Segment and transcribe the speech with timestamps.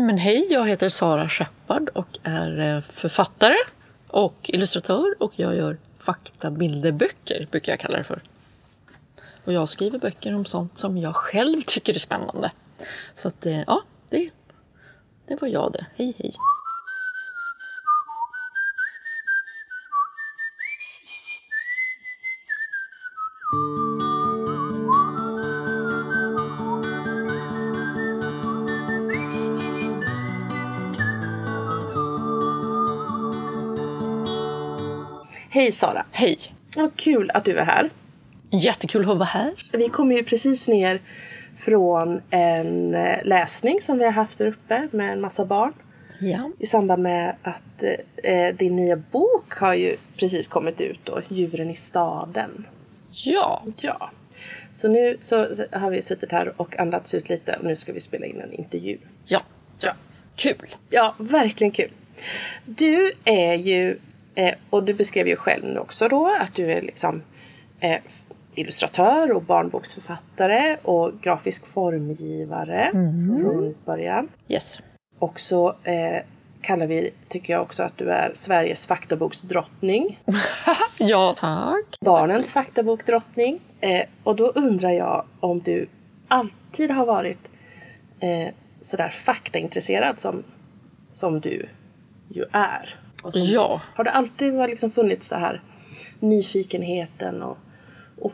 [0.00, 3.56] Men hej, jag heter Sara Shepard och är eh, författare
[4.06, 8.22] och illustratör och jag gör faktabilderböcker, brukar jag kalla det för.
[9.44, 12.50] Och jag skriver böcker om sånt som jag själv tycker är spännande.
[13.14, 14.30] Så att, eh, ja, det,
[15.26, 15.86] det var jag det.
[15.96, 16.34] Hej, hej.
[35.54, 36.04] Hej Sara!
[36.12, 36.38] Hej!
[36.76, 37.90] Vad kul att du är här.
[38.50, 39.52] Jättekul att vara här.
[39.72, 41.00] Vi kommer ju precis ner
[41.56, 45.72] från en eh, läsning som vi har haft där uppe med en massa barn.
[46.20, 46.50] Ja.
[46.58, 47.84] I samband med att
[48.16, 52.66] eh, din nya bok har ju precis kommit ut då, Djuren i staden.
[53.10, 53.62] Ja.
[53.80, 54.10] Ja.
[54.72, 55.36] Så nu så
[55.72, 58.52] har vi suttit här och andats ut lite och nu ska vi spela in en
[58.52, 58.98] intervju.
[59.24, 59.40] Ja.
[59.80, 59.92] Ja.
[60.36, 60.76] Kul.
[60.90, 61.90] Ja, verkligen kul.
[62.64, 63.98] Du är ju,
[64.34, 67.22] eh, och du beskrev ju själv nu också då, att du är liksom
[67.80, 67.98] eh,
[68.54, 74.28] illustratör och barnboksförfattare och grafisk formgivare från början.
[74.48, 74.82] Yes.
[75.18, 76.22] Och så eh,
[76.60, 80.20] kallar vi, tycker jag också, att du är Sveriges faktaboksdrottning.
[80.98, 81.98] Ja, tack.
[82.00, 83.60] Barnens faktabokdrottning.
[83.80, 85.86] Eh, och då undrar jag om du
[86.28, 87.38] alltid har varit
[88.20, 90.42] eh, sådär faktaintresserad som,
[91.12, 91.66] som du
[92.28, 93.03] ju är.
[93.32, 93.80] Som, Ja.
[93.94, 95.62] Har det alltid liksom funnits det här
[96.20, 97.58] nyfikenheten och,
[98.20, 98.32] och,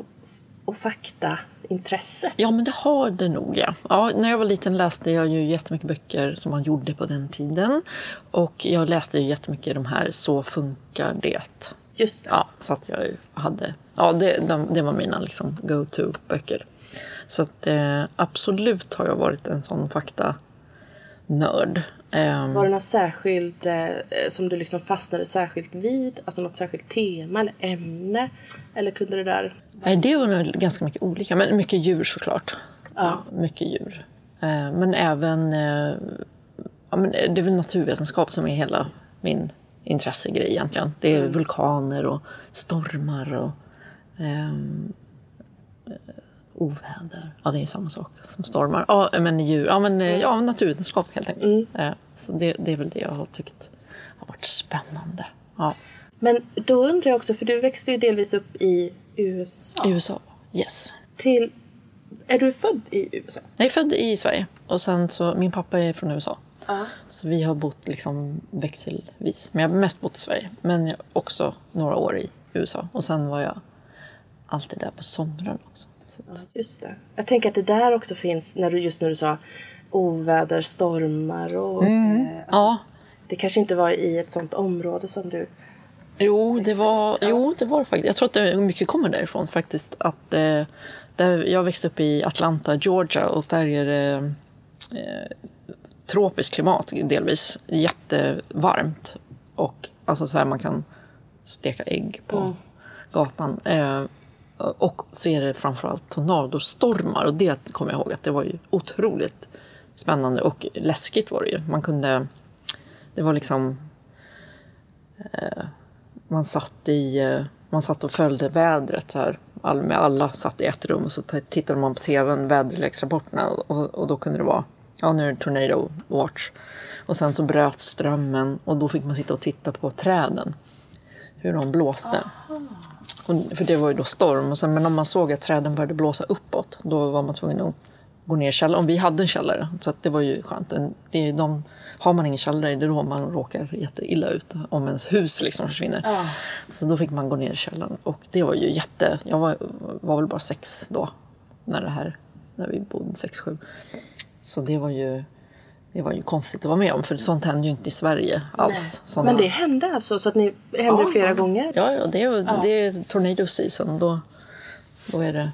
[0.65, 2.33] och faktaintresset?
[2.37, 3.57] Ja, men det har det nog.
[3.57, 3.75] Ja.
[3.89, 7.29] Ja, när jag var liten läste jag ju jättemycket böcker som man gjorde på den
[7.29, 7.83] tiden.
[8.31, 11.43] Och jag läste ju jättemycket de här Så funkar det.
[11.95, 12.31] Just det.
[12.31, 12.99] Ja, så att jag
[13.35, 13.75] hade...
[13.95, 16.65] Ja, det, de, det var mina liksom, go-to-böcker.
[17.27, 21.83] Så att eh, absolut har jag varit en sån fakta-nörd.
[22.11, 23.89] Ehm, Var det något särskilt eh,
[24.29, 26.21] som du liksom fastnade särskilt vid?
[26.25, 28.31] Alltså något särskilt tema eller ämne?
[28.75, 29.55] Eller kunde det där...
[29.85, 31.37] Nej, det var nog ganska mycket olika.
[31.37, 32.57] Men mycket djur såklart.
[32.95, 33.19] Ja.
[33.33, 34.07] Mycket djur.
[34.41, 35.53] Eh, Men även...
[35.53, 35.95] eh,
[36.93, 38.87] Ja, men det är väl naturvetenskap som är hela
[39.21, 39.53] min
[39.85, 40.93] intressegrej egentligen.
[41.01, 42.21] Det är vulkaner och
[42.53, 43.51] stormar och
[44.19, 44.95] ehm, eh,
[46.61, 47.31] oväder.
[47.43, 48.85] Ja, det är ju samma sak som stormar.
[48.89, 49.67] Ja, men djur.
[49.67, 51.69] Ja, men eh, ja, naturvetenskap helt enkelt.
[51.75, 53.71] Eh, Så det, det är väl det jag har tyckt
[54.19, 55.27] har varit spännande.
[55.57, 55.75] Ja.
[56.19, 59.83] Men då undrar jag också, för du växte ju delvis upp i USA.
[59.87, 60.21] USA,
[60.53, 60.93] yes.
[61.17, 61.51] Till...
[62.27, 63.41] Är du född i USA?
[63.57, 66.39] Jag är född i Sverige och sen så, min pappa är från USA.
[66.67, 66.87] Ja.
[67.09, 69.51] Så vi har bott liksom växelvis.
[69.53, 70.51] Men jag har mest bott i Sverige.
[70.61, 72.89] Men också några år i USA.
[72.93, 73.61] Och sen var jag
[74.47, 75.89] alltid där på somrarna också.
[76.27, 76.95] Så att, Just det.
[77.17, 79.37] Jag tänker att det där också finns, när du, just när du sa
[79.91, 81.85] oväder, stormar och...
[81.85, 82.79] Eh, ja,
[83.27, 85.47] det kanske inte var i ett sånt område som du...
[86.19, 88.07] jo det, var, jo det var faktiskt.
[88.07, 89.97] Jag tror att det mycket kommer därifrån faktiskt.
[89.99, 90.63] Att, eh,
[91.17, 94.33] där jag växte upp i Atlanta, Georgia och där är det
[94.91, 95.37] eh,
[96.07, 97.59] tropiskt klimat delvis.
[97.67, 99.15] Jättevarmt.
[99.55, 100.85] Och alltså så här man kan
[101.45, 102.53] steka ägg på
[103.13, 103.61] gatan.
[103.65, 104.05] Eh,
[104.61, 108.59] och så är det framförallt tornadostormar och det kommer jag ihåg att det var ju
[108.71, 109.49] otroligt
[109.95, 111.61] spännande och läskigt var det ju.
[111.69, 112.27] Man kunde,
[113.15, 113.79] det var liksom
[115.33, 115.65] eh,
[116.29, 119.39] man satt i, eh, man satt och följde vädret så här.
[119.63, 123.95] All, med alla satt i ett rum och så tittade man på tvn, väderleksrapporterna och,
[123.95, 124.65] och då kunde det vara,
[124.97, 126.51] ja nu är det tornado watch.
[127.07, 130.55] Och sen så bröt strömmen och då fick man sitta och titta på träden.
[131.37, 132.25] Hur de blåste.
[133.27, 134.51] Och, för det var ju då storm.
[134.51, 137.61] Och sen, men om man såg att träden började blåsa uppåt, då var man tvungen
[137.61, 137.75] att
[138.25, 138.81] gå ner i källaren.
[138.81, 140.71] Om vi hade en källare, så det var ju skönt.
[141.11, 141.65] Det är ju de,
[141.99, 144.47] har man ingen källare, det är då man råkar jätteilla ut.
[144.69, 146.29] Om ens hus liksom försvinner.
[146.73, 147.97] Så då fick man gå ner i källaren.
[148.03, 149.19] Och det var ju jätte...
[149.25, 149.57] Jag var,
[150.01, 151.09] var väl bara sex då,
[151.65, 152.17] när det här...
[152.57, 153.59] När vi bodde sex, sju.
[154.41, 155.25] Så det var ju...
[155.93, 158.43] Det var ju konstigt att vara med om, för sånt händer ju inte i Sverige
[158.59, 159.03] alls.
[159.07, 160.19] Såna- Men det hände alltså?
[160.19, 161.73] Så att ni hände det flera gånger?
[161.75, 163.99] Ja, ja, det är, det är tornado season.
[163.99, 164.21] Då,
[165.07, 165.51] då är det...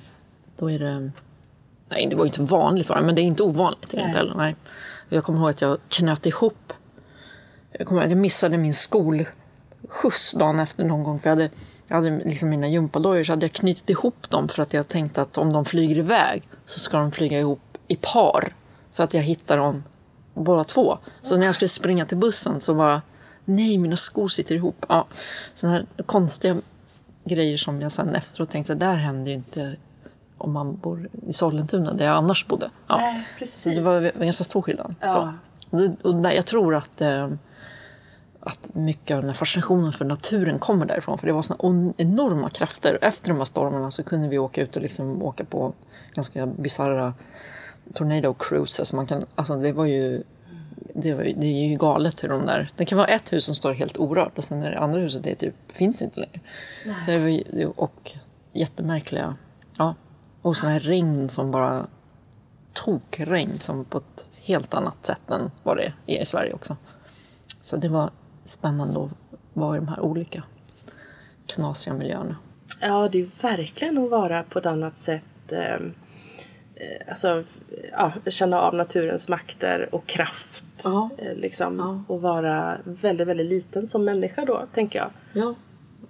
[0.58, 1.10] Då är det
[1.88, 3.92] nej, det var ju inte vanligt, men det är inte ovanligt.
[3.94, 4.04] är det.
[4.04, 4.56] Inte heller, nej.
[5.08, 6.72] Jag kommer ihåg att jag knöt ihop...
[7.72, 11.20] Jag kommer ihåg att jag missade min skolskjuts dagen efter någon gång.
[11.20, 11.50] För jag hade,
[11.86, 15.22] jag hade liksom mina gympalojor så hade jag knutit ihop dem för att jag tänkte
[15.22, 18.54] att om de flyger iväg så ska de flyga ihop i par.
[18.90, 19.84] Så att jag hittar dem
[20.36, 20.98] båda två.
[21.22, 23.02] Så när jag skulle springa till bussen så bara
[23.44, 24.86] nej, mina skor sitter ihop.
[24.88, 25.06] Ja,
[25.54, 26.56] sådana här konstiga
[27.24, 29.76] grejer som jag sen efteråt tänkte, det där händer ju inte
[30.38, 32.70] om man bor i Sollentuna där jag annars bodde.
[32.86, 32.96] Ja.
[32.96, 34.94] Nej, Så det var en ganska stor skillnad.
[35.00, 35.34] Ja.
[35.70, 35.94] Så.
[36.02, 37.28] Och där, jag tror att, eh,
[38.40, 41.18] att mycket av den här fascinationen för naturen kommer därifrån.
[41.18, 42.98] För det var såna enorma krafter.
[43.00, 45.72] Efter de här stormarna så kunde vi åka ut och liksom åka på
[46.14, 47.14] ganska bisarra
[47.94, 48.92] tornado cruises.
[48.92, 50.22] Man kan, alltså det var ju
[50.94, 52.70] det, var, det är ju galet hur de där...
[52.76, 55.24] Det kan vara ett hus som står helt orört och sen är det andra huset
[55.24, 56.40] det typ, finns inte längre.
[57.06, 58.12] Det var, och
[58.52, 59.36] jättemärkliga...
[59.76, 59.94] Ja.
[60.42, 61.86] Och sådana här regn som bara...
[62.72, 66.76] Tokregn som på ett helt annat sätt än vad det är i Sverige också.
[67.62, 68.10] Så det var
[68.44, 69.10] spännande att
[69.52, 70.42] vara i de här olika
[71.46, 72.36] knasiga miljöerna.
[72.80, 75.52] Ja, det är verkligen att vara på ett annat sätt.
[76.76, 77.44] Eh, alltså,
[77.92, 80.64] ja, känna av naturens makter och kraft.
[80.84, 81.10] Ja.
[81.18, 82.14] Eh, liksom, ja.
[82.14, 85.10] Och vara väldigt, väldigt liten som människa då, tänker jag.
[85.32, 85.54] Ja.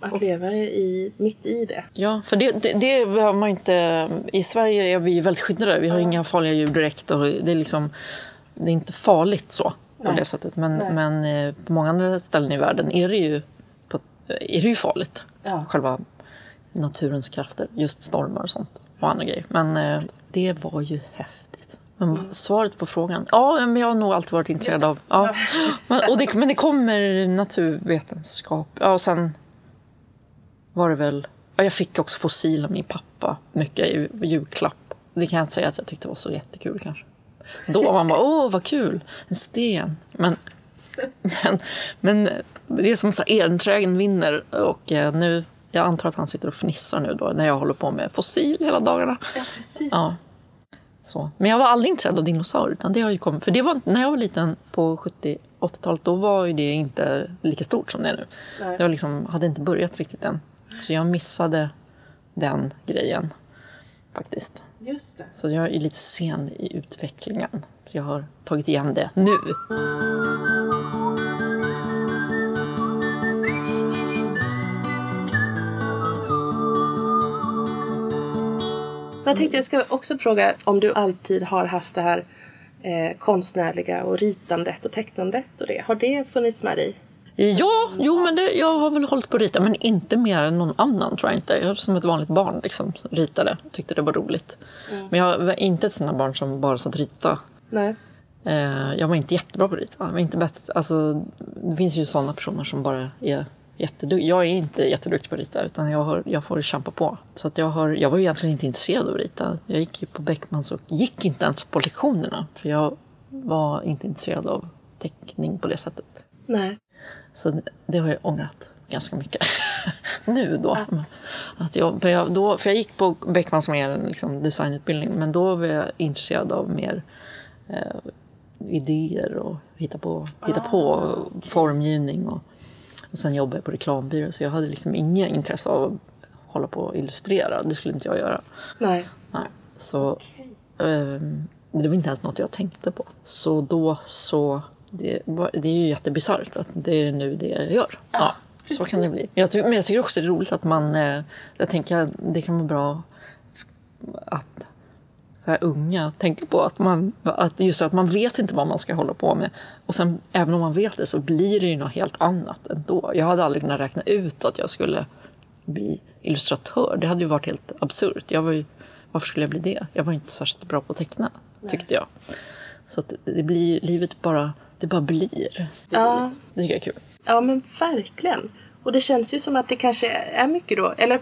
[0.01, 1.85] Att och, leva i, mitt i det.
[1.93, 4.09] Ja, för det, det, det har man inte...
[4.33, 5.81] I Sverige är vi väldigt skyddade.
[5.81, 6.03] Vi har ja.
[6.03, 7.11] inga farliga djur direkt.
[7.11, 7.91] Och det, är liksom,
[8.55, 10.17] det är inte farligt så på Nej.
[10.17, 10.57] det sättet.
[10.57, 13.43] Men, men eh, på många andra ställen i världen är det ju,
[13.89, 13.99] på,
[14.29, 15.25] är det ju farligt.
[15.43, 15.65] Ja.
[15.69, 15.99] Själva
[16.73, 17.69] naturens krafter.
[17.75, 18.81] Just stormar och sånt.
[19.01, 19.45] Och andra grejer.
[19.49, 19.77] Men
[20.37, 21.79] det var ju häftigt.
[21.97, 23.27] Men svaret på frågan?
[23.31, 24.99] Ja, men jag har nog alltid varit intresserad av...
[25.09, 25.35] Ja.
[25.89, 28.69] Men, och det, men det kommer naturvetenskap.
[28.81, 29.37] Ja, och sen
[30.73, 31.27] var det väl...
[31.57, 34.95] Ja, jag fick också fossil av min pappa mycket i julklapp.
[35.15, 37.05] Det kan jag inte säga att jag tyckte var så jättekul kanske.
[37.67, 39.97] Då var man bara, åh vad kul, en sten.
[40.13, 40.37] Men,
[41.21, 41.59] men,
[42.01, 42.31] men
[42.67, 46.55] det är som så enträgen vinner och eh, nu, jag antar att han sitter och
[46.55, 49.17] fnissar nu då när jag håller på med fossil hela dagarna.
[49.35, 49.89] Ja, precis.
[49.91, 50.17] Ja.
[51.07, 51.31] Så.
[51.39, 52.73] Men jag var aldrig intresserad av dinosaurier.
[52.73, 56.15] Utan det har ju kommit, för det var, när jag var liten på 70-80-talet då
[56.15, 58.25] var ju det inte lika stort som det är nu.
[58.61, 58.77] Nej.
[58.77, 60.41] Det var liksom, hade inte börjat riktigt än.
[60.81, 61.71] Så jag missade
[62.35, 63.35] den grejen
[64.13, 64.63] faktiskt.
[64.79, 65.25] Just det.
[65.33, 67.65] Så jag är lite sen i utvecklingen.
[67.85, 69.37] Så jag har tagit igen det nu.
[79.31, 82.25] Jag tänkte jag ska också fråga om du alltid har haft det här
[82.83, 85.85] eh, konstnärliga och ritandet och tecknandet och det.
[85.87, 86.95] Har det funnits med dig?
[87.37, 90.59] Ja, jo, men det, jag har väl hållit på att rita, men inte mer än
[90.59, 91.59] någon annan tror jag inte.
[91.63, 94.57] Jag som ett vanligt barn liksom, ritade, tyckte det var roligt.
[94.93, 95.07] Mm.
[95.11, 97.39] Men jag var inte ett sånt barn som bara satt rita.
[97.71, 97.95] Nej.
[98.45, 99.95] Eh, jag var inte jättebra på att rita.
[99.99, 100.73] Jag var inte bättre.
[100.73, 103.45] Alltså, det finns ju sådana personer som bara är
[103.77, 104.29] jätteduktiga.
[104.29, 107.19] Jag är inte jätteduktig på att rita, utan jag, har, jag får kämpa på.
[107.35, 109.59] Så att jag, har, jag var ju egentligen inte intresserad av att rita.
[109.67, 112.97] Jag gick ju på Beckmans och gick inte ens på lektionerna, för jag
[113.29, 114.69] var inte intresserad av
[114.99, 116.05] teckning på det sättet.
[116.47, 116.79] Nej.
[117.33, 119.43] Så det har jag ångrat ganska mycket
[120.27, 120.71] nu då.
[120.71, 121.21] Att.
[121.59, 125.11] Att jag, för, jag, då för jag gick på Beckman som är en liksom, designutbildning
[125.11, 127.03] men då var jag intresserad av mer
[127.69, 127.97] eh,
[128.59, 130.95] idéer och hitta på, hitta ah, på
[131.37, 131.51] okay.
[131.51, 132.29] formgivning.
[132.29, 132.41] Och,
[133.17, 136.67] och sen jobbade jag på reklambyrå så jag hade liksom inget intresse av att hålla
[136.67, 137.63] på och illustrera.
[137.63, 138.41] Det skulle inte jag göra.
[138.79, 139.09] Nej.
[139.31, 139.47] Nej.
[139.77, 140.47] Så okay.
[140.79, 141.21] eh,
[141.73, 143.05] det var inte ens något jag tänkte på.
[143.23, 145.23] Så då så det,
[145.53, 147.99] det är ju jättebisarrt att det är nu det jag gör.
[148.13, 148.35] Ja,
[148.69, 149.29] ja så kan det bli.
[149.35, 150.95] Jag men jag tycker också det är roligt att man...
[150.95, 151.23] Eh,
[151.57, 153.03] jag tänker det kan vara bra
[154.27, 154.67] att
[155.47, 158.95] här unga tänker på att man, att just att man vet inte vad man ska
[158.95, 159.51] hålla på med.
[159.87, 163.13] Och sen även om man vet det så blir det ju något helt annat ändå.
[163.15, 165.07] Jag hade aldrig kunnat räkna ut att jag skulle
[165.65, 166.97] bli illustratör.
[167.01, 168.25] Det hade ju varit helt absurt.
[168.29, 168.65] Jag var ju,
[169.13, 169.87] varför skulle jag bli det?
[169.93, 171.31] Jag var inte särskilt bra på att teckna,
[171.69, 172.07] tyckte jag.
[172.89, 175.69] Så att det blir livet bara det bara blir.
[175.91, 176.31] Ja.
[176.55, 177.03] Det tycker jag är kul.
[177.25, 178.51] Ja men verkligen.
[178.83, 181.21] Och det känns ju som att det kanske är mycket då, eller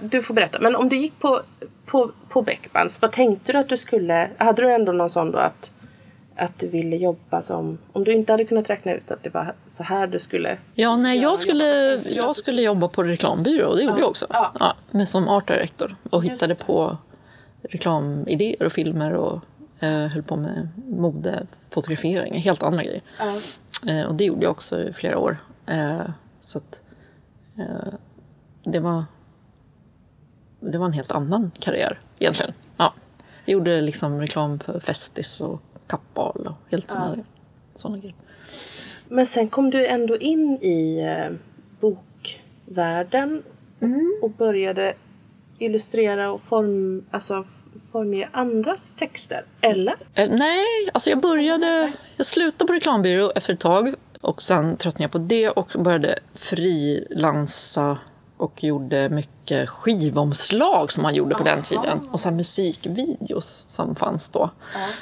[0.00, 1.40] du får berätta, men om du gick på,
[1.88, 5.38] på, på Beckmans, vad tänkte du att du skulle, hade du ändå någon sån då
[5.38, 5.72] att,
[6.36, 9.54] att du ville jobba som, om du inte hade kunnat räkna ut att det var
[9.66, 13.82] så här du skulle Ja, nej, jag skulle, jag skulle jobba på reklambyrå och det
[13.82, 14.00] gjorde ja.
[14.00, 14.26] jag också.
[14.30, 14.52] Ja.
[14.58, 16.96] Ja, med som art director och hittade på
[17.62, 19.40] reklamidéer och filmer och
[19.80, 23.02] eh, höll på med mode, fotografering, helt andra grejer.
[23.86, 24.06] Uh.
[24.06, 25.38] och det gjorde jag också i flera år.
[25.66, 26.10] Eh,
[26.42, 26.82] så att,
[27.58, 27.94] eh,
[28.64, 29.04] det var
[30.60, 32.52] det var en helt annan karriär egentligen.
[32.76, 32.94] Ja.
[33.44, 37.16] Jag gjorde liksom reklam för Festis och Kappahl och helt ja.
[37.74, 38.14] sådana grejer.
[39.08, 41.36] Men sen kom du ändå in i eh,
[41.80, 43.42] bokvärlden
[43.80, 44.18] mm.
[44.22, 44.94] och började
[45.58, 47.44] illustrera och form, alltså
[47.92, 49.96] formge andras texter, eller?
[50.14, 51.92] Eh, nej, alltså jag började...
[52.16, 56.18] Jag slutade på reklambyrå efter ett tag och sen tröttnade jag på det och började
[56.34, 57.98] frilansa
[58.38, 62.00] och gjorde mycket skivomslag som man gjorde på den tiden.
[62.10, 64.50] Och sen musikvideos som fanns då.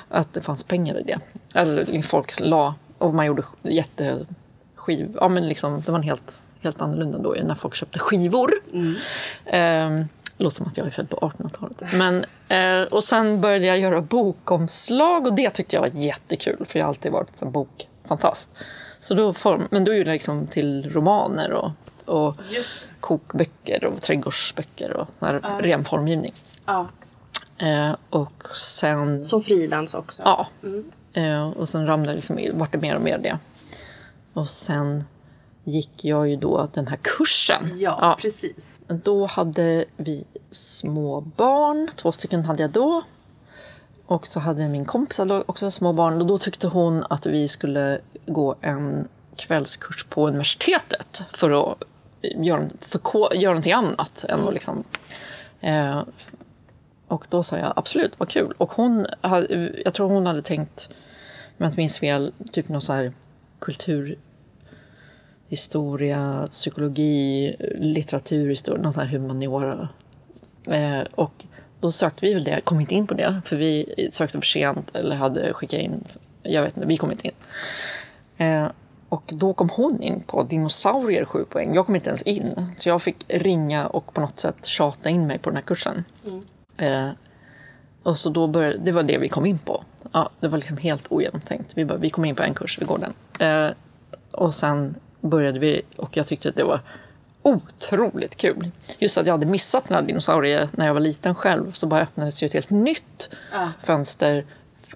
[0.08, 1.18] Att det fanns pengar i det.
[1.54, 5.16] Eller folk la, och man gjorde jätteskiv.
[5.20, 8.52] Ja men liksom, det var en helt, helt annorlunda då när folk köpte skivor.
[8.72, 8.96] Mm.
[9.46, 11.94] Eh, låter som att jag är född på 1800-talet.
[11.94, 16.78] Men, eh, och sen började jag göra bokomslag och det tyckte jag var jättekul för
[16.78, 18.50] jag har alltid varit en bokfantast.
[19.00, 21.70] Så då form, men då gjorde jag liksom till romaner och,
[22.08, 22.36] och
[23.00, 25.40] kokböcker och trädgårdsböcker och ja.
[25.60, 26.34] ren formgivning.
[26.66, 26.88] Ja.
[27.58, 29.24] Eh, och sen...
[29.24, 30.22] Som frilans också?
[30.24, 30.46] Ja.
[30.62, 30.92] Mm.
[31.12, 33.38] Eh, och sen ramlade liksom, vart det mer och mer det.
[34.32, 35.04] Och sen
[35.64, 37.72] gick jag ju då den här kursen.
[37.74, 38.80] Ja, ja, precis.
[38.86, 43.02] Då hade vi små barn, två stycken hade jag då.
[44.06, 48.00] Och så hade min kompis också små barn och då tyckte hon att vi skulle
[48.26, 51.82] gå en kvällskurs på universitetet för att
[52.22, 53.00] göra, för,
[53.34, 54.84] göra någonting annat än att liksom
[55.60, 56.02] eh,
[57.08, 58.54] och då sa jag absolut, vad kul.
[58.58, 59.06] Och hon,
[59.84, 60.94] jag tror hon hade tänkt, om
[61.56, 63.12] jag inte minns fel, typ någon så här
[63.58, 69.88] kulturhistoria, psykologi, litteraturhistoria, någon sån här humaniora.
[70.70, 71.44] Eh, och
[71.80, 74.96] då sökte vi väl det, kom inte in på det, för vi sökte för sent
[74.96, 76.04] eller hade skickat in,
[76.42, 77.34] jag vet inte, vi kom inte in.
[78.46, 78.66] Eh,
[79.08, 81.74] och då kom hon in på dinosaurier sju poäng.
[81.74, 82.72] Jag kom inte ens in.
[82.78, 86.04] Så jag fick ringa och på något sätt tjata in mig på den här kursen.
[86.26, 86.42] Mm.
[86.76, 87.10] Eh,
[88.02, 89.84] och så då började, det var det vi kom in på.
[90.12, 91.70] Ja, det var liksom helt ogenomtänkt.
[91.74, 93.14] Vi, bara, vi kom in på en kurs, vi går den.
[93.48, 93.74] Eh,
[94.30, 96.80] och sen började vi och jag tyckte att det var
[97.42, 98.70] otroligt kul.
[98.98, 102.00] Just att jag hade missat den här dinosaurien när jag var liten själv så bara
[102.00, 103.72] öppnades ju ett helt nytt ja.
[103.84, 104.44] fönster.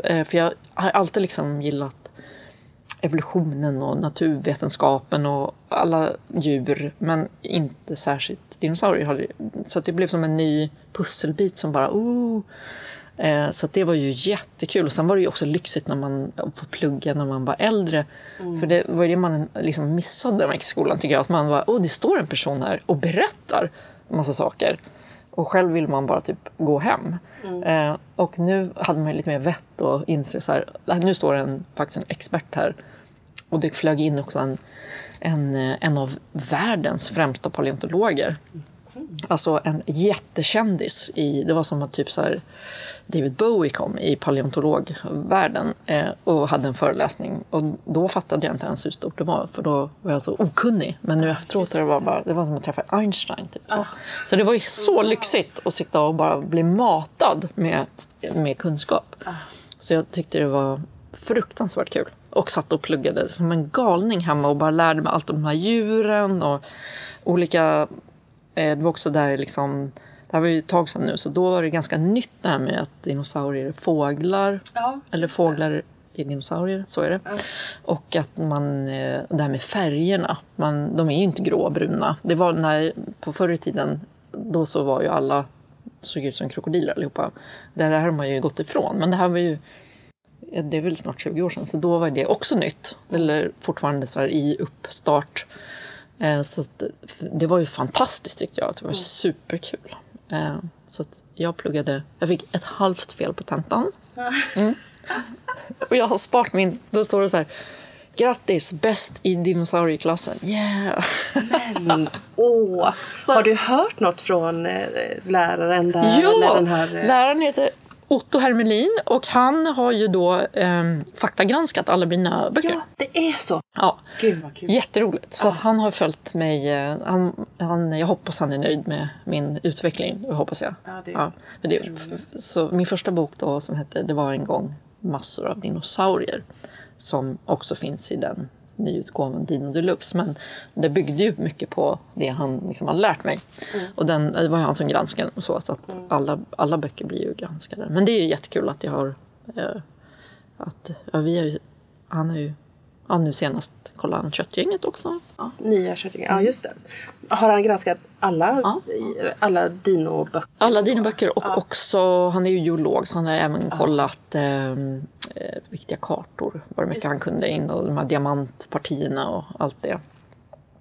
[0.04, 1.99] Eh, för jag har alltid liksom gillat
[3.00, 9.26] evolutionen och naturvetenskapen och alla djur men inte särskilt dinosaurier.
[9.62, 12.40] Så det blev som en ny pusselbit som bara oh.
[13.52, 14.86] Så det var ju jättekul.
[14.86, 18.06] Och sen var det ju också lyxigt när man får plugga när man var äldre.
[18.40, 18.60] Mm.
[18.60, 21.20] För det var ju det man liksom missade med skolan tycker jag.
[21.20, 23.70] Att man var, oh det står en person här och berättar
[24.08, 24.80] massa saker.
[25.40, 27.16] Och själv vill man bara typ gå hem.
[27.44, 27.62] Mm.
[27.62, 30.64] Eh, och nu hade man lite mer vett och insåg så här,
[31.02, 32.74] nu står en, faktiskt en expert här.
[33.48, 34.58] Och det flög in också en
[35.20, 38.36] en, eh, en av världens främsta paleontologer.
[39.28, 41.10] Alltså en jättekändis.
[41.14, 42.40] I, det var som att typ så här,
[43.06, 47.44] David Bowie kom i paleontologvärlden eh, och hade en föreläsning.
[47.50, 50.36] Och då fattade jag inte ens hur stort det var, för då var jag så
[50.38, 50.98] okunnig.
[51.00, 53.48] Men nu efteråt det var bara, det var som att träffa Einstein.
[53.52, 53.76] Typ, så.
[53.76, 53.86] Ah.
[54.26, 57.86] så det var ju så lyxigt att sitta och bara bli matad med,
[58.34, 59.16] med kunskap.
[59.24, 59.34] Ah.
[59.78, 60.80] Så jag tyckte det var
[61.12, 65.30] fruktansvärt kul och satt och pluggade som en galning hemma och bara lärde mig allt
[65.30, 66.62] om de här djuren och
[67.24, 67.88] olika...
[68.54, 69.92] Eh, det var också där liksom...
[70.30, 72.48] Det här var ju ett tag sedan nu, så då var det ganska nytt det
[72.48, 74.60] här med att dinosaurier är fåglar.
[74.74, 75.82] Ja, eller fåglar
[76.14, 77.20] är dinosaurier, så är det.
[77.24, 77.30] Ja.
[77.84, 81.72] Och att man, eh, det här med färgerna, man, de är ju inte grå och
[81.72, 82.16] bruna.
[82.22, 84.00] Det var när, på förr i tiden,
[84.32, 85.44] då så var ju alla
[86.00, 87.30] såg ut som krokodiler allihopa.
[87.74, 89.58] Det här har man ju gått ifrån, men det här var ju
[90.62, 92.96] det är väl snart 20 år sedan, så då var det också nytt.
[93.10, 95.46] Eller fortfarande så i uppstart.
[96.20, 96.64] Eh, så
[97.18, 98.74] det var ju fantastiskt tyckte jag.
[98.74, 98.94] Det var mm.
[98.94, 99.96] superkul.
[100.28, 100.56] Eh,
[100.88, 103.92] så jag pluggade, jag fick ett halvt fel på tentan.
[104.56, 104.74] Mm.
[105.88, 107.46] Och jag har sparat min, då står det så här
[108.16, 110.48] Grattis, bäst i dinosaurieklassen.
[110.48, 111.04] Yeah!
[111.80, 112.94] Men, åh.
[113.22, 114.86] Så, har du hört något från eh,
[115.26, 116.20] läraren där?
[116.22, 116.54] Ja!
[116.54, 117.70] Den här, läraren heter
[118.10, 122.68] Otto Hermelin och han har ju då eh, faktagranskat alla mina böcker.
[122.68, 123.60] Ja, det är så!
[123.76, 123.98] Ja.
[124.20, 124.70] Gud vad kul.
[124.70, 125.34] Jätteroligt.
[125.34, 126.70] Så att han har följt mig.
[126.70, 130.24] Eh, han, han, jag hoppas han är nöjd med min utveckling.
[130.32, 130.74] Hoppas jag.
[130.84, 131.32] Ja, det, ja.
[131.62, 131.90] Det,
[132.40, 136.42] så min första bok då som hette Det var en gång massor av dinosaurier.
[136.96, 138.48] Som också finns i den
[138.84, 140.16] nyutgåvan Dino Deluxe.
[140.16, 140.34] Men
[140.74, 143.38] det byggde ju mycket på det han liksom hade lärt mig.
[143.74, 143.86] Mm.
[143.94, 145.60] Och den, det var han som granskade och så.
[145.60, 146.04] så att mm.
[146.08, 147.86] alla, alla böcker blir ju granskade.
[147.90, 149.14] Men det är ju jättekul att jag har...
[149.56, 149.82] Eh,
[150.56, 151.58] att, ja, vi har ju,
[152.08, 152.52] han har ju...
[153.10, 155.20] Ja, nu senast kollade han Köttgänget också.
[155.36, 155.50] Ja.
[155.58, 156.72] Nya Köttgänget, ja just det.
[157.28, 158.80] Har han granskat alla, ja.
[159.38, 160.48] alla Dino-böcker?
[160.58, 161.56] Alla Dino-böcker och ja.
[161.56, 164.76] också, han är ju geolog så han har även kollat eh, eh,
[165.68, 166.60] viktiga kartor.
[166.68, 170.00] Vad mycket han kunde in och de här diamantpartierna och allt det.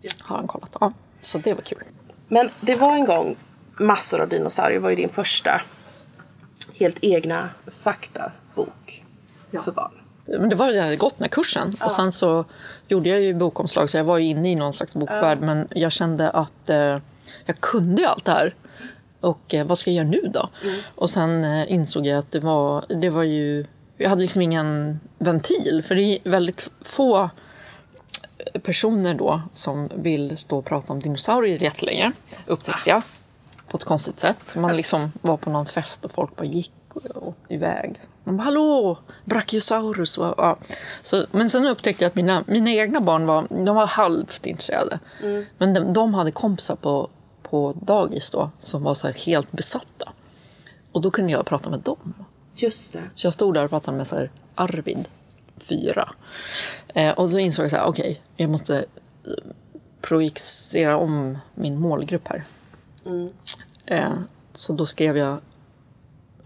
[0.02, 0.22] Just.
[0.22, 0.76] Har han kollat.
[0.80, 0.94] Ja,
[1.24, 1.84] så det var kul.
[2.28, 3.36] Men det var en gång
[3.80, 5.62] massor av dinosaurier var ju din första
[6.76, 7.50] helt egna
[7.82, 9.04] faktabok
[9.52, 9.62] ja.
[9.62, 9.99] för barn.
[10.40, 10.84] Men det var den
[11.20, 11.86] här kursen ja.
[11.86, 12.46] och sen så
[12.88, 15.46] gjorde jag ju bokomslag så jag var ju inne i någon slags bokvärld ja.
[15.46, 16.98] men jag kände att eh,
[17.46, 18.56] jag kunde ju allt det här.
[19.20, 20.50] Och eh, vad ska jag göra nu då?
[20.64, 20.80] Mm.
[20.96, 23.66] Och sen eh, insåg jag att det var, det var ju
[23.98, 25.84] jag hade liksom ingen ventil.
[25.88, 27.30] För det är väldigt få
[28.64, 32.12] personer då som vill stå och prata om dinosaurier jättelänge,
[32.46, 33.02] upptäckte jag.
[33.68, 34.56] På ett konstigt sätt.
[34.56, 36.72] Man liksom var på någon fest och folk bara gick
[37.48, 38.00] iväg.
[38.24, 40.18] Man bara, hallå, Brachiosaurus.
[40.18, 40.58] Ja.
[41.02, 45.00] Så, men sen upptäckte jag att mina, mina egna barn var, de var halvt intresserade.
[45.24, 45.46] Mm.
[45.58, 47.10] Men de, de, hade kompisar på,
[47.42, 50.14] på dagis då som var så helt besatta.
[50.92, 52.14] Och då kunde jag prata med dem.
[52.56, 53.04] Just det.
[53.14, 55.08] Så jag stod där och pratade med så här, Arvid,
[55.58, 56.10] fyra.
[56.88, 59.54] Eh, och då insåg jag så här, okej, okay, jag måste eh,
[60.02, 62.44] projicera om min målgrupp här.
[63.06, 63.30] Mm.
[63.86, 64.12] Eh,
[64.54, 65.38] så då skrev jag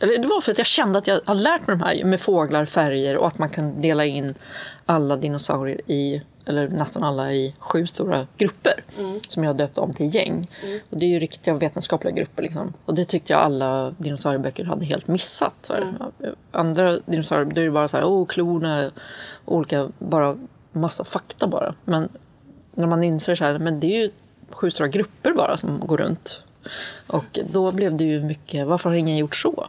[0.03, 2.22] eller det var för att jag kände att jag hade lärt mig de här med
[2.22, 4.36] fåglar, färger och att man kan dela in
[4.86, 8.83] alla dinosaurier i, eller nästan alla i sju stora grupper.
[9.00, 9.19] Mm.
[9.29, 10.50] Som jag döpte om till gäng.
[10.63, 10.79] Mm.
[10.89, 12.43] Och det är ju riktiga vetenskapliga grupper.
[12.43, 12.74] Liksom.
[12.86, 15.69] Och det tyckte jag alla dinosaurieböcker hade helt missat.
[15.69, 15.95] Mm.
[16.51, 18.91] Andra dinosaurier, då är det bara så här, oh, klorna,
[19.45, 20.38] olika, bara
[20.72, 21.75] massa fakta bara.
[21.86, 22.10] Men
[22.72, 24.12] när man inser så här, men det är ju
[24.50, 26.43] sju stora grupper bara som går runt
[27.08, 29.67] och då blev det ju mycket, varför har ingen gjort så?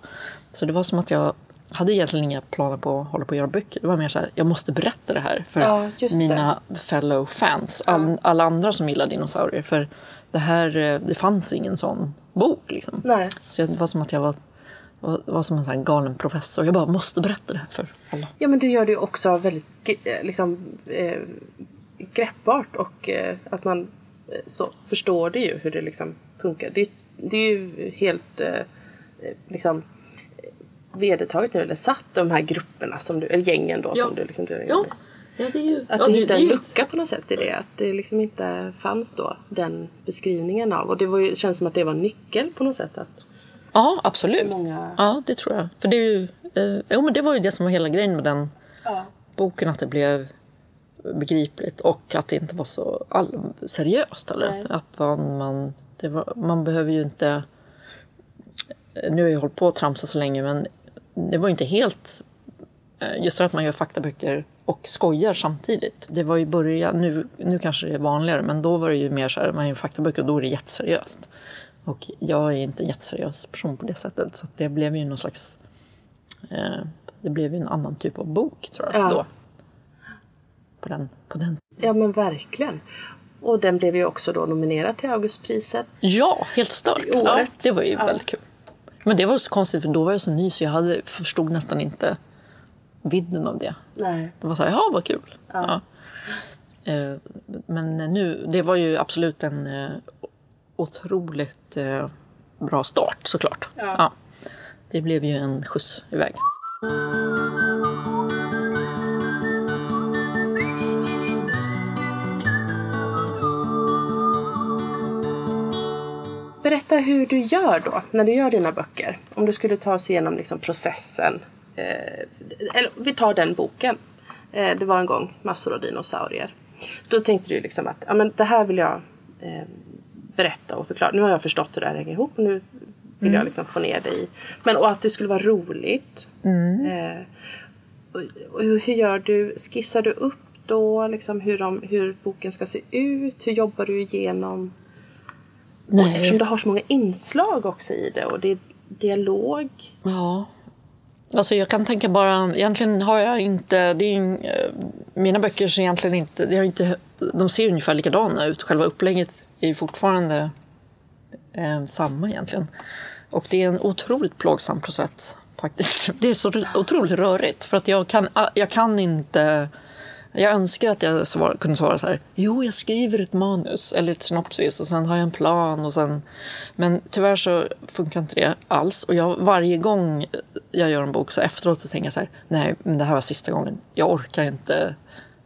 [0.53, 1.35] Så det var som att jag
[1.71, 3.81] hade egentligen inga planer på att hålla på och göra böcker.
[3.81, 6.79] Det var mer så här, jag måste berätta det här för ja, mina det.
[6.79, 7.83] fellow fans.
[7.87, 8.19] All.
[8.23, 9.63] Alla andra som gillar dinosaurier.
[9.63, 9.89] För
[10.31, 13.01] det här, eh, det fanns ingen sån bok liksom.
[13.05, 13.29] Nej.
[13.49, 14.35] Så det var som att jag var
[15.05, 16.65] var, var som en sån galen professor.
[16.65, 18.29] Jag bara måste berätta det här för alla.
[18.39, 21.19] Ja men du gör det ju också väldigt eh, liksom, eh,
[21.99, 23.89] greppbart och eh, att man
[24.29, 26.15] eh, så förstår det ju hur det liksom
[26.49, 26.71] funkar.
[26.75, 28.61] Det, det är ju helt eh,
[29.49, 29.83] liksom
[30.93, 34.05] vedertaget nu, eller satt de här grupperna, som du, eller gängen då ja.
[34.05, 34.87] som du liksom ja.
[35.37, 37.53] Ja, det är ju, att ja, det hittade en lucka på något sätt i det.
[37.53, 40.89] Att det liksom inte fanns då den beskrivningen av.
[40.89, 42.99] Och det var ju, känns som att det var en nyckel på något sätt.
[42.99, 43.27] Att
[43.73, 44.51] ja, absolut.
[44.51, 44.91] Många...
[44.97, 45.69] Ja, det tror jag.
[45.81, 48.15] För det, är ju, eh, jo, men det var ju det som var hela grejen
[48.15, 48.49] med den
[48.85, 49.05] ja.
[49.37, 49.69] boken.
[49.69, 50.27] Att det blev
[51.15, 54.31] begripligt och att det inte var så all, seriöst.
[54.31, 54.67] Eller?
[54.73, 55.75] Att man
[56.09, 57.43] var, man behöver ju inte...
[59.11, 60.67] Nu har jag hållit på att tramsa så länge men
[61.15, 62.23] det var ju inte helt...
[63.19, 66.07] Just för att man gör faktaböcker och skojar samtidigt.
[66.09, 69.11] Det var ju början, nu, nu kanske det är vanligare, men då var det ju
[69.11, 71.29] mer så här, man gör faktaböcker och då är det jätteseriöst.
[71.85, 75.19] Och jag är inte en jätteseriös person på det sättet, så det blev ju någon
[75.19, 75.59] slags...
[76.51, 76.87] Eh,
[77.21, 79.09] det blev ju en annan typ av bok, tror jag, ja.
[79.11, 79.27] då.
[80.81, 81.57] På den, på den.
[81.77, 82.81] Ja, men verkligen.
[83.45, 85.87] Och den blev ju också då nominerad till Augustpriset.
[86.01, 87.05] Ja, helt stört.
[87.13, 88.07] Ja, det var ju ja.
[88.07, 88.41] väldigt kul.
[89.05, 91.53] Men det var så konstigt för då var jag så ny så jag hade, förstod
[91.53, 92.17] nästan inte
[93.03, 93.75] vidden av det.
[93.95, 94.33] Nej.
[94.41, 95.35] Det var så här, ja vad kul.
[95.53, 95.81] Ja.
[96.85, 96.93] ja.
[96.93, 97.17] Eh,
[97.67, 99.91] men nu, det var ju absolut en eh,
[100.77, 102.09] otroligt eh,
[102.59, 103.69] bra start såklart.
[103.75, 103.95] Ja.
[103.99, 104.13] ja.
[104.91, 106.35] Det blev ju en skjuts iväg.
[116.65, 119.19] Berätta hur du gör då, när du gör dina böcker.
[119.35, 121.41] Om du skulle ta oss igenom liksom processen.
[121.77, 121.85] Eh,
[122.75, 123.97] eller vi tar den boken.
[124.53, 126.55] Eh, det var en gång massor av dinosaurier.
[127.09, 129.01] Då tänkte du liksom att ja, men det här vill jag
[129.41, 129.63] eh,
[130.37, 131.11] berätta och förklara.
[131.15, 132.53] Nu har jag förstått hur det här hänger ihop och nu
[133.19, 133.35] vill mm.
[133.35, 134.29] jag liksom få ner det i.
[134.63, 136.29] Men och att det skulle vara roligt.
[136.43, 136.87] Mm.
[136.87, 137.23] Eh,
[138.13, 138.21] och,
[138.53, 139.55] och hur gör du?
[139.57, 140.35] Skissar du upp
[140.67, 143.47] då liksom hur, de, hur boken ska se ut?
[143.47, 144.73] Hur jobbar du igenom
[145.87, 146.05] Nej.
[146.05, 149.69] Och eftersom det har så många inslag också i det och det är dialog.
[150.03, 150.47] Ja.
[151.33, 154.71] Alltså jag kan tänka bara, egentligen har jag inte, det är, eh,
[155.15, 156.97] mina böcker ser egentligen inte, det har inte,
[157.35, 158.63] de ser ungefär likadana ut.
[158.63, 160.51] Själva upplägget är fortfarande
[161.53, 162.67] eh, samma egentligen.
[163.31, 166.11] Och det är en otroligt plågsam process faktiskt.
[166.21, 169.69] Det är så otroligt rörigt för att jag kan, jag kan inte
[170.37, 172.21] jag önskar att jag svar, kunde svara så här.
[172.35, 175.85] Jo, jag skriver ett manus eller ett synopsis och sen har jag en plan.
[175.85, 176.23] och sen...
[176.77, 179.05] Men tyvärr så funkar inte det alls.
[179.05, 180.27] Och jag, varje gång
[180.71, 182.31] jag gör en bok så efteråt så tänker jag så här.
[182.49, 183.79] Nej, men det här var sista gången.
[183.95, 184.95] Jag orkar inte.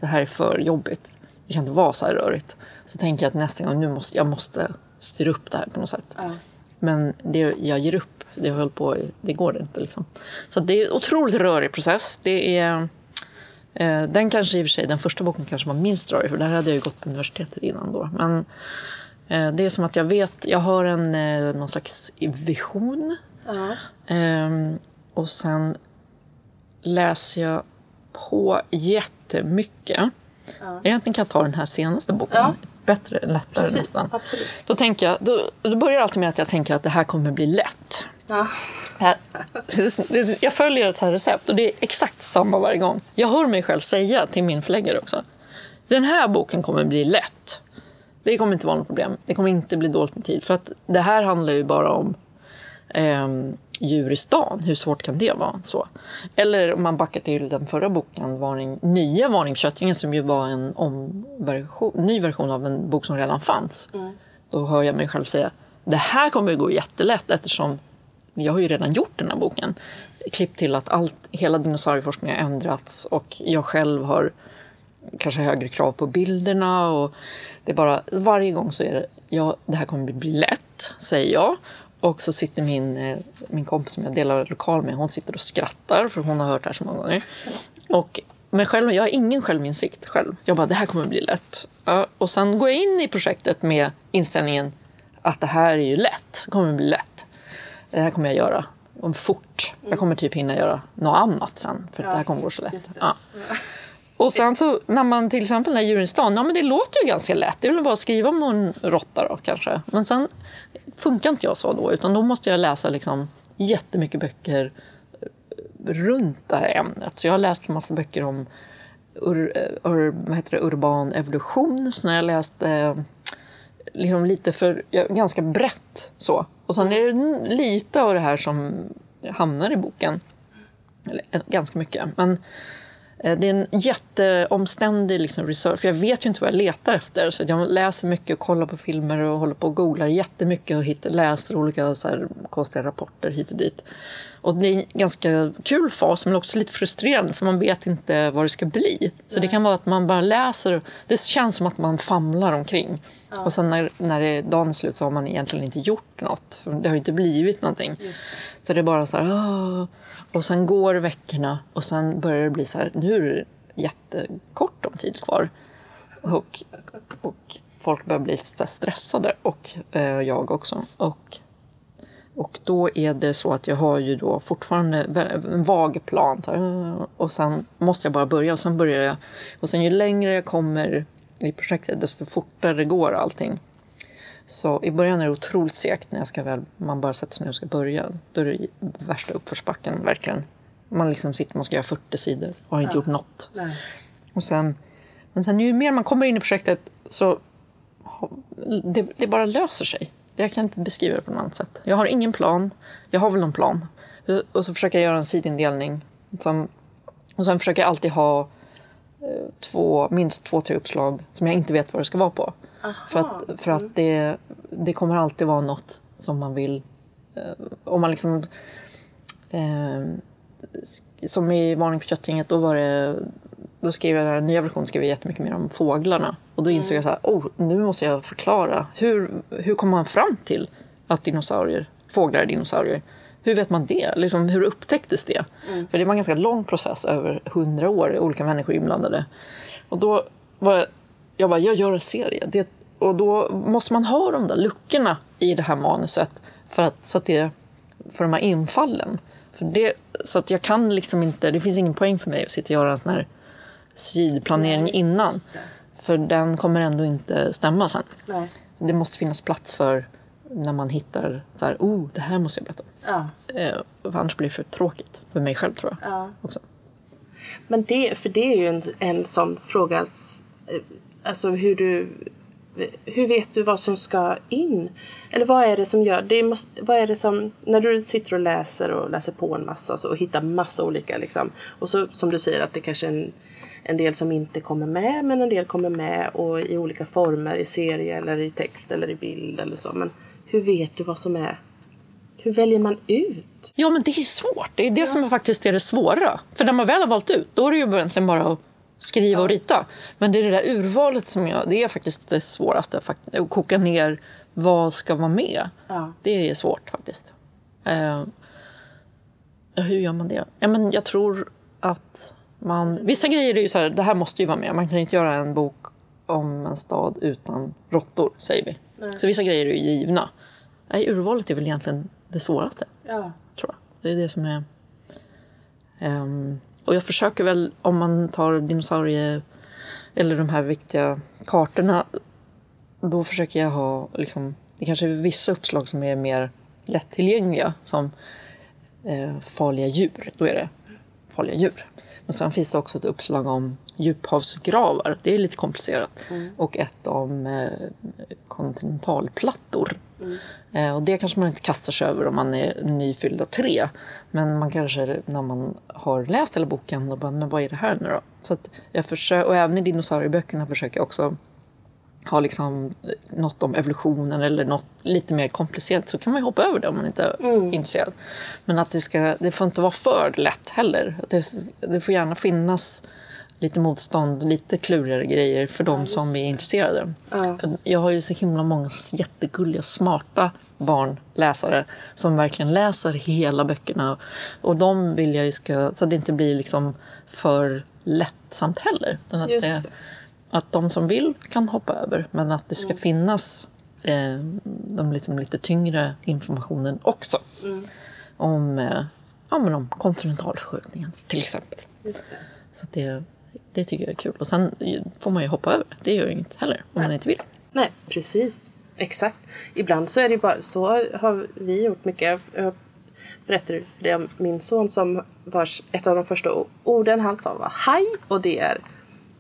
[0.01, 1.11] Det här är för jobbigt.
[1.47, 2.57] Det kan inte vara så här rörigt.
[2.87, 5.81] Så tänker jag att nästa gång nu måste jag måste styra upp det här på
[5.81, 6.15] något sätt.
[6.17, 6.31] Ja.
[6.79, 8.25] Men det, jag ger upp.
[8.35, 10.05] Det höll på det går inte liksom.
[10.49, 12.21] Så det är en otroligt rörig process.
[12.23, 12.89] Det är
[13.87, 16.47] den kanske i och för sig, den första boken kanske var minst rörig för där
[16.47, 18.11] hade jag ju gått på universitetet innan då.
[18.13, 18.45] Men
[19.29, 23.17] eh, det är som att jag vet, jag har en eh, någon slags vision.
[24.07, 24.79] Ehm,
[25.15, 25.77] och sen
[26.83, 27.63] läser jag
[28.13, 30.11] på jättemycket.
[30.61, 30.81] Ja.
[30.85, 32.37] Egentligen kan jag ta den här senaste boken.
[32.37, 32.55] Ja.
[32.87, 34.09] Bättre, lättare Precis, nästan.
[34.13, 34.47] Absolut.
[34.67, 37.05] Då, tänker jag, då, då börjar det alltid med att jag tänker att det här
[37.05, 38.05] kommer bli lätt.
[38.29, 38.47] Ja.
[40.41, 43.01] Jag följer ett här recept och det är exakt samma varje gång.
[43.15, 45.23] Jag hör mig själv säga till min förläggare också.
[45.89, 47.63] Den här boken kommer bli lätt.
[48.23, 49.17] Det kommer inte vara något problem.
[49.27, 50.45] Det kommer inte bli dåligt med tid.
[50.45, 52.15] För att det här handlar ju bara om
[52.89, 53.29] eh,
[53.81, 54.61] djur i stan.
[54.65, 55.61] Hur svårt kan det vara?
[55.65, 55.89] Så.
[56.37, 60.21] Eller om man backar till den förra boken, varning, Nya Varning för Köttingen som ju
[60.21, 63.89] var en omversion, ny version av en bok som redan fanns.
[63.95, 64.13] Mm.
[64.51, 65.51] Då hör jag mig själv säga
[65.91, 67.79] det här kommer att gå jättelätt eftersom
[68.41, 69.75] jag har ju redan gjort den här boken.
[70.33, 74.33] Klipp till att allt, hela dinosaurieforskningen har ändrats och jag själv har
[75.19, 76.91] kanske högre krav på bilderna.
[76.91, 77.13] Och
[77.65, 81.33] det är bara, varje gång så är det, ja, det här kommer bli lätt, säger
[81.33, 81.57] jag.
[82.01, 85.41] Och så sitter min, eh, min kompis som jag delar lokal med, hon sitter och
[85.41, 87.25] skrattar för hon har hört det här så många gånger.
[87.89, 88.21] Och,
[88.51, 90.37] men själv, jag har ingen självinsikt själv.
[90.45, 91.69] Jag bara, det här kommer bli lätt.
[91.85, 94.73] Ja, och sen går jag in i projektet med inställningen
[95.23, 97.27] att det här är ju lätt, det kommer bli lätt.
[97.91, 98.65] Det här kommer jag göra
[99.01, 99.75] och fort.
[99.89, 102.63] Jag kommer typ hinna göra något annat sen för ja, det här kommer gå så
[102.63, 102.99] lätt.
[103.01, 103.17] Ja.
[104.17, 107.09] Och sen så när man till exempel när djuren stan, ja men det låter ju
[107.09, 107.57] ganska lätt.
[107.61, 109.81] Det är väl bara att skriva om någon råtta då kanske.
[109.87, 110.29] Men sen
[110.97, 114.73] funkar inte jag så då, utan då måste jag läsa liksom jättemycket böcker
[115.87, 117.19] runt det här ämnet.
[117.19, 118.47] Så jag har läst en massa böcker om
[119.15, 119.53] ur,
[119.85, 121.93] ur, vad heter det, urban evolution.
[121.93, 122.97] Så när jag läst eh,
[123.95, 126.47] liksom lite för, ganska brett så.
[126.69, 128.89] Och sen är det lite av det här som
[129.31, 130.21] hamnar i boken.
[131.11, 132.05] Eller eh, ganska mycket.
[132.17, 132.39] Men
[133.19, 136.95] eh, det är en jätteomständig liksom research, för jag vet ju inte vad jag letar
[136.95, 137.31] efter.
[137.31, 140.85] Så jag läser mycket och kollar på filmer och håller på och googlar jättemycket och
[140.85, 143.85] hittar, läser olika så här, konstiga rapporter hit och dit.
[144.41, 148.31] Och det är en ganska kul fas, men också lite frustrerande för man vet inte
[148.31, 149.13] vad det ska bli.
[149.29, 149.41] Så Nej.
[149.41, 153.03] det kan vara att man bara läser, det känns som att man famlar omkring.
[153.31, 153.41] Ja.
[153.41, 156.61] Och sen när, när det, dagen är slut så har man egentligen inte gjort något.
[156.65, 157.97] För det har inte blivit någonting.
[158.01, 158.29] Just.
[158.63, 159.85] Så det är bara så här, Åh.
[160.33, 164.87] Och sen går veckorna och sen börjar det bli så här, nu är det jättekort
[164.87, 165.51] om tid kvar.
[166.23, 166.63] Och,
[167.21, 170.85] och folk börjar bli stressade, och eh, jag också.
[170.97, 171.39] Och
[172.39, 174.99] och då är det så att jag har ju då fortfarande
[175.53, 176.43] en vag plan.
[177.17, 179.17] Och sen måste jag bara börja och sen börjar jag.
[179.61, 181.07] Och sen ju längre jag kommer
[181.39, 183.61] i projektet desto fortare går allting.
[184.47, 187.45] Så i början är det otroligt segt när jag ska väl, man bara sätter sig
[187.45, 188.07] ner och ska börja.
[188.33, 188.67] Då är det
[188.99, 190.45] värsta uppförsbacken verkligen.
[190.89, 192.99] Man liksom sitter, man ska göra 40 sidor och har inte ja.
[192.99, 193.51] gjort något.
[193.53, 193.77] Nej.
[194.33, 194.75] Och sen,
[195.33, 197.39] men sen ju mer man kommer in i projektet så
[198.85, 200.13] det, det bara löser sig.
[200.39, 201.81] Jag kan inte beskriva det på något annat sätt.
[201.85, 202.71] Jag har ingen plan.
[203.11, 203.87] Jag har väl någon plan.
[204.53, 206.05] Och så försöker jag göra en sidindelning.
[206.41, 206.69] Som,
[207.37, 208.41] och sen försöker jag alltid ha
[209.21, 212.53] eh, två, minst två, tre uppslag som jag inte vet vad det ska vara på.
[212.85, 212.95] Aha.
[213.09, 213.93] För att, för att mm.
[213.95, 214.37] det,
[214.71, 216.83] det kommer alltid vara något som man vill...
[217.35, 218.43] Eh, om man liksom...
[219.51, 220.07] Eh,
[221.27, 223.17] som i Varning för köttinget, då var det
[223.81, 226.37] då skrev jag den nya versionen skrev jag jättemycket mer om fåglarna.
[226.55, 226.97] Och då insåg mm.
[226.97, 228.87] jag så här, oh, nu måste jag förklara.
[228.95, 230.71] Hur, hur kommer man fram till
[231.07, 233.03] att dinosaurier, fåglar är dinosaurier?
[233.43, 234.15] Hur vet man det?
[234.17, 235.45] Liksom, hur upptäcktes det?
[235.69, 235.87] Mm.
[235.89, 239.25] För det var en ganska lång process, över hundra år, olika människor inblandade.
[239.89, 240.25] Och då
[240.59, 240.87] var
[241.37, 242.45] jag, bara, jag gör en serie.
[242.47, 246.31] Det, och då måste man ha de där luckorna i det här manuset
[246.69, 247.51] för att, så att det,
[248.13, 249.19] för de här infallen.
[249.53, 249.93] För det,
[250.25, 252.71] så att jag kan liksom inte, det finns ingen poäng för mig att sitta och
[252.71, 253.27] göra en sån här
[253.99, 255.33] sidplanering Nej, innan.
[256.01, 258.03] För den kommer ändå inte stämma sen.
[258.27, 258.49] Nej.
[258.79, 260.09] Det måste finnas plats för
[260.51, 262.89] när man hittar så här, oh, det här måste jag berätta om.
[263.47, 263.55] Ja.
[263.61, 266.11] Eh, för annars blir det för tråkigt för mig själv tror jag.
[266.13, 266.31] Ja.
[266.43, 266.61] Också.
[267.69, 270.81] Men det, för det är ju en, en sån fråga, eh,
[271.23, 272.09] alltså hur du
[273.05, 274.91] hur vet du vad som ska in?
[275.31, 278.35] Eller vad är det som gör, det måste, vad är det som, när du sitter
[278.35, 282.07] och läser och läser på en massa så, och hittar massa olika liksom, och så
[282.11, 283.33] som du säger att det kanske är en
[283.83, 287.57] en del som inte kommer med men en del kommer med och i olika former
[287.57, 289.93] i serie eller i text eller i bild eller så.
[289.93, 290.11] Men
[290.47, 291.61] hur vet du vad som är
[292.39, 293.73] hur väljer man ut?
[293.75, 294.71] Ja, men det är svårt.
[294.75, 295.07] Det är det ja.
[295.07, 296.41] som faktiskt är det svåra.
[296.55, 298.59] För när man väl har valt ut, då är det ju egentligen bara att
[298.99, 299.43] skriva ja.
[299.43, 299.87] och rita.
[300.19, 303.01] Men det är det där urvalet som jag, det är faktiskt det svåraste.
[303.33, 304.21] Att koka ner
[304.55, 305.71] vad ska vara med.
[305.89, 306.13] Ja.
[306.23, 307.33] Det är svårt faktiskt.
[307.87, 308.25] Uh,
[309.75, 310.45] hur gör man det?
[310.61, 311.49] Ja, men jag tror
[311.81, 314.75] att man, vissa grejer är ju så här, det här måste ju vara med.
[314.75, 315.87] Man kan ju inte göra en bok
[316.27, 318.79] om en stad utan råttor, säger vi.
[318.99, 319.21] Nej.
[319.21, 320.31] Så vissa grejer är ju givna.
[320.89, 322.85] Nej, urvalet är väl egentligen det svåraste.
[323.07, 323.33] Ja.
[323.61, 323.75] Tror jag.
[324.03, 324.65] Det är det som är...
[326.01, 329.43] Um, och jag försöker väl, om man tar dinosaurier
[330.15, 332.05] eller de här viktiga kartorna,
[333.01, 336.51] då försöker jag ha liksom, det kanske är vissa uppslag som är mer
[336.85, 338.11] lättillgängliga som
[339.05, 340.31] eh, farliga djur.
[340.37, 340.69] Då är det
[341.29, 341.88] farliga djur.
[342.29, 345.19] Men sen finns det också ett uppslag om djuphavsgravar.
[345.23, 346.11] Det är lite komplicerat.
[346.31, 346.51] Mm.
[346.57, 347.69] Och ett om eh,
[348.49, 349.99] kontinentalplattor.
[350.73, 353.89] Eh, och det kanske man inte kastar sig över om man är nyfyllda tre.
[354.31, 357.77] Men man kanske när man har läst hela boken, då bara, men vad är det
[357.77, 358.21] här nu då?
[358.43, 358.57] Så
[358.93, 361.37] jag försöker, och även i dinosaurieböckerna försöker jag också
[362.31, 362.91] ha liksom
[363.29, 366.89] något om evolutionen eller något lite mer komplicerat så kan man ju hoppa över det
[366.89, 368.13] om man inte är intresserad.
[368.65, 371.17] Men att det, ska, det får inte vara för lätt heller.
[371.29, 373.03] Det, det får gärna finnas
[373.59, 377.13] lite motstånd, lite klurigare grejer för de som är intresserade.
[377.31, 377.59] Ja.
[377.59, 384.17] För Jag har ju så himla många jättegulliga, smarta barnläsare som verkligen läser hela böckerna.
[384.61, 386.95] Och de vill jag ju ska, så att det inte blir liksom
[387.27, 389.19] för lättsamt heller.
[389.31, 389.83] Att, det.
[390.51, 393.69] Att de som vill kan hoppa över, men att det ska finnas
[394.03, 397.39] eh, de liksom lite tyngre informationen också.
[398.37, 399.05] Om, eh,
[399.51, 401.79] ja, men om kontinentalförskjutningen till exempel.
[402.05, 402.37] Just det.
[402.73, 403.25] Så det,
[403.73, 404.33] det tycker jag är kul.
[404.39, 404.75] Och sen
[405.19, 405.87] får man ju hoppa över.
[406.03, 407.43] Det gör ju inget heller om man inte vill.
[407.73, 408.73] Nej, precis.
[408.97, 409.37] Exakt.
[409.75, 412.41] Ibland så är det bara så har vi gjort mycket.
[412.55, 412.75] Jag
[413.47, 416.51] berättade för det om min son som vars ett av de första
[416.85, 418.79] orden han sa var haj och det är